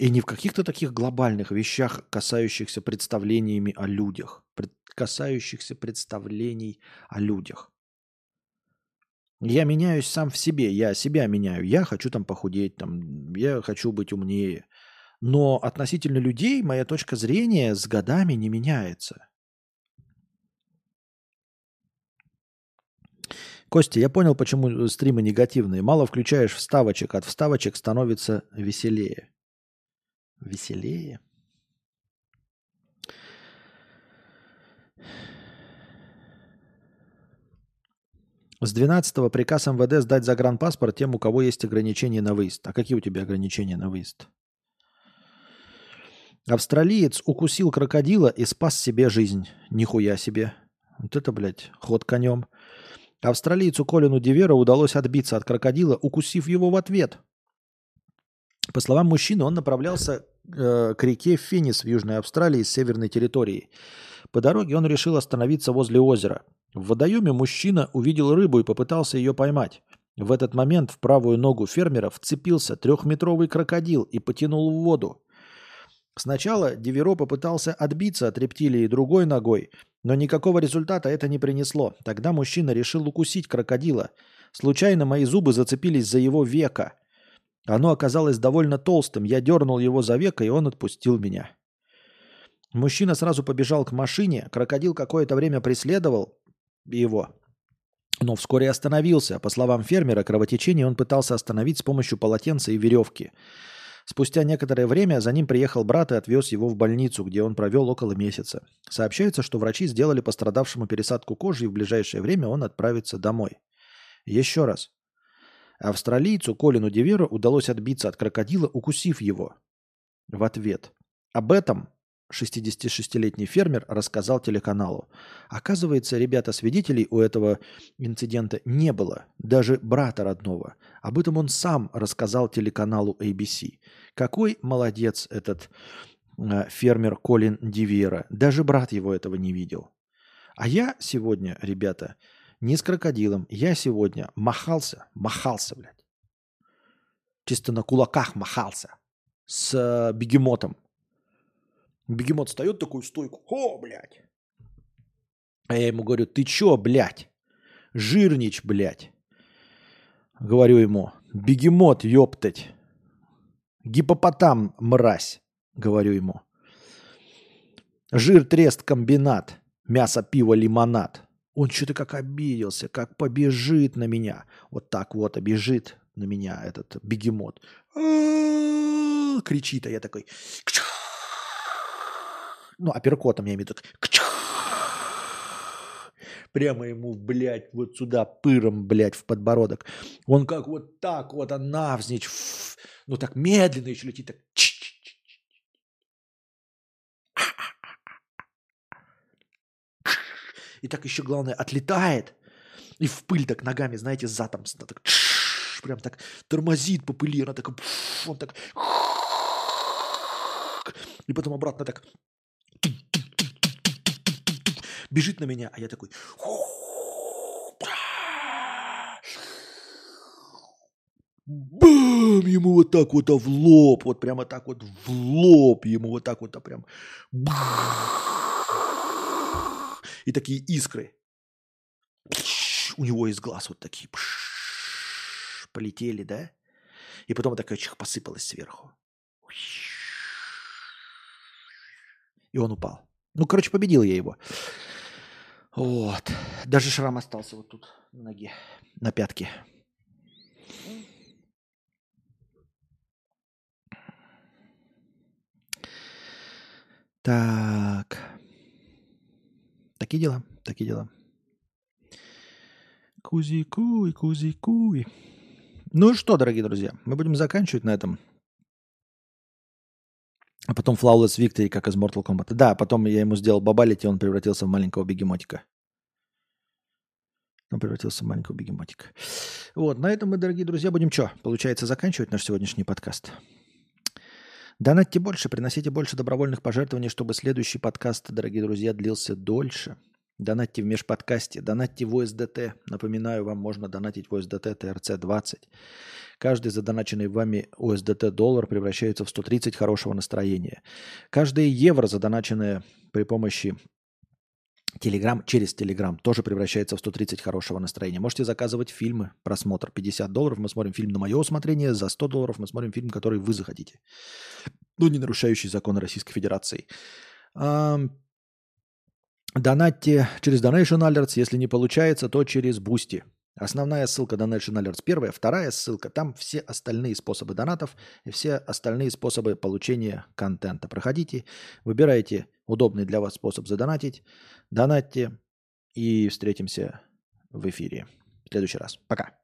[0.00, 4.44] И не в каких-то таких глобальных вещах, касающихся представлениями о людях,
[4.84, 7.70] касающихся представлений о людях.
[9.40, 13.92] Я меняюсь сам в себе, я себя меняю, я хочу там похудеть, там, я хочу
[13.92, 14.64] быть умнее–
[15.20, 19.26] но относительно людей моя точка зрения с годами не меняется.
[23.68, 25.82] Костя, я понял, почему стримы негативные.
[25.82, 29.30] Мало включаешь вставочек, от вставочек становится веселее.
[30.40, 31.20] Веселее?
[38.62, 42.66] С 12 приказ МВД сдать загранпаспорт тем, у кого есть ограничения на выезд.
[42.66, 44.28] А какие у тебя ограничения на выезд?
[46.46, 49.48] Австралиец укусил крокодила и спас себе жизнь.
[49.70, 50.52] Нихуя себе.
[50.98, 52.46] Вот это, блядь, ход конем.
[53.22, 57.18] Австралийцу Колину Дивера удалось отбиться от крокодила, укусив его в ответ.
[58.72, 63.68] По словам мужчины, он направлялся э, к реке Фенис в Южной Австралии с северной территории.
[64.30, 66.42] По дороге он решил остановиться возле озера.
[66.74, 69.82] В водоеме мужчина увидел рыбу и попытался ее поймать.
[70.16, 75.22] В этот момент в правую ногу фермера вцепился трехметровый крокодил и потянул в воду.
[76.16, 79.70] Сначала Диверо попытался отбиться от рептилии другой ногой,
[80.04, 81.94] но никакого результата это не принесло.
[82.04, 84.10] Тогда мужчина решил укусить крокодила.
[84.52, 86.92] Случайно мои зубы зацепились за его веко.
[87.70, 89.22] Оно оказалось довольно толстым.
[89.22, 91.50] Я дернул его за веко, и он отпустил меня.
[92.72, 94.48] Мужчина сразу побежал к машине.
[94.50, 96.36] Крокодил какое-то время преследовал
[96.84, 97.28] его,
[98.20, 99.38] но вскоре остановился.
[99.38, 103.30] По словам фермера, кровотечение он пытался остановить с помощью полотенца и веревки.
[104.04, 107.88] Спустя некоторое время за ним приехал брат и отвез его в больницу, где он провел
[107.88, 108.66] около месяца.
[108.88, 113.58] Сообщается, что врачи сделали пострадавшему пересадку кожи, и в ближайшее время он отправится домой.
[114.26, 114.90] Еще раз.
[115.80, 119.54] Австралийцу Колину Диверу удалось отбиться от крокодила, укусив его.
[120.28, 120.92] В ответ.
[121.32, 121.88] Об этом
[122.32, 125.08] 66-летний фермер рассказал телеканалу.
[125.48, 127.58] Оказывается, ребята, свидетелей у этого
[127.98, 130.74] инцидента не было, даже брата родного.
[131.02, 133.78] Об этом он сам рассказал телеканалу ABC.
[134.14, 135.70] Какой молодец этот
[136.36, 138.26] э, фермер Колин Дивера.
[138.28, 139.90] Даже брат его этого не видел.
[140.56, 142.16] А я сегодня, ребята,
[142.60, 146.04] не с крокодилом, я сегодня махался, махался, блядь.
[147.44, 148.94] Чисто на кулаках махался
[149.46, 150.76] с э, бегемотом
[152.10, 153.40] Бегемот встает такую стойку.
[153.46, 154.22] О, блядь.
[155.68, 157.30] А я ему говорю, ты чё, блядь?
[157.94, 159.12] Жирнич, блядь.
[160.40, 162.72] Говорю ему, бегемот, ёптать.
[163.84, 165.40] Гипопотам, мразь,
[165.74, 166.40] говорю ему.
[168.10, 169.60] Жир, трест, комбинат.
[169.86, 171.22] Мясо, пиво, лимонад.
[171.60, 174.46] Он что-то как обиделся, как побежит на меня.
[174.70, 177.60] Вот так вот обежит на меня этот бегемот.
[179.44, 180.24] Кричит, а я такой
[182.78, 183.74] ну, апперкотом я имею виду,
[186.52, 189.84] прямо ему, блядь, вот сюда пыром, блядь, в подбородок.
[190.26, 192.26] Он как вот так вот, а навзничь,
[193.06, 194.36] ну так медленно еще летит, так
[200.82, 202.34] и так еще, главное, отлетает,
[202.98, 205.02] и в пыль так ногами, знаете, задом, так,
[205.82, 207.68] прям так тормозит по пыли, она так,
[208.26, 208.54] он так,
[211.26, 212.02] и потом обратно так
[215.10, 216.10] бежит на меня, а я такой...
[221.46, 222.40] Бам!
[222.46, 226.24] Ему вот так вот а в лоб, вот прямо так вот в лоб ему вот
[226.24, 226.84] так вот а прям...
[230.24, 231.14] И такие искры.
[232.96, 234.08] У него из глаз вот такие
[235.72, 236.50] полетели, да?
[237.26, 238.92] И потом такая чих посыпалась сверху.
[242.52, 243.08] И он упал.
[243.34, 244.36] Ну, короче, победил я его.
[245.74, 246.30] Вот.
[246.66, 248.52] Даже шрам остался вот тут на ноге,
[249.00, 249.48] на пятке.
[257.22, 258.18] Так.
[260.00, 261.08] Такие дела, такие дела.
[263.22, 265.06] Кузи-куй, кузи-куй.
[265.92, 268.18] Ну что, дорогие друзья, мы будем заканчивать на этом.
[270.66, 272.54] А потом Flawless Victory, как из Mortal Kombat.
[272.54, 275.64] Да, потом я ему сделал бабалити, он превратился в маленького бегемотика.
[277.70, 279.04] Он превратился в маленького бегемотика.
[279.74, 281.30] Вот, на этом мы, дорогие друзья, будем что?
[281.42, 283.32] Получается, заканчивать наш сегодняшний подкаст.
[284.80, 289.98] Донатьте больше, приносите больше добровольных пожертвований, чтобы следующий подкаст, дорогие друзья, длился дольше.
[290.38, 292.76] Донатьте в межподкасте, донатьте в ОСДТ.
[292.88, 295.56] Напоминаю, вам можно донатить в ОСДТ ТРЦ-20.
[296.38, 300.80] Каждый задоначенный вами ОСДТ доллар превращается в 130 хорошего настроения.
[301.28, 302.82] Каждое евро, задоначенное
[303.12, 303.76] при помощи
[304.98, 308.20] Телеграм через Телеграм тоже превращается в 130 хорошего настроения.
[308.20, 310.58] Можете заказывать фильмы, просмотр 50 долларов.
[310.58, 311.94] Мы смотрим фильм на мое усмотрение.
[311.94, 314.00] За 100 долларов мы смотрим фильм, который вы захотите.
[314.98, 316.86] Но не нарушающий законы Российской Федерации.
[319.54, 321.32] Донатьте через Donation Alerts.
[321.36, 323.24] Если не получается, то через Boosty.
[323.60, 325.30] Основная ссылка Donation Alerts первая.
[325.32, 326.08] Вторая ссылка.
[326.08, 330.88] Там все остальные способы донатов и все остальные способы получения контента.
[330.88, 331.44] Проходите,
[331.84, 334.22] выбирайте удобный для вас способ задонатить.
[334.70, 335.38] Донатьте
[335.92, 337.00] и встретимся
[337.50, 338.06] в эфире
[338.46, 338.98] в следующий раз.
[339.06, 339.36] Пока.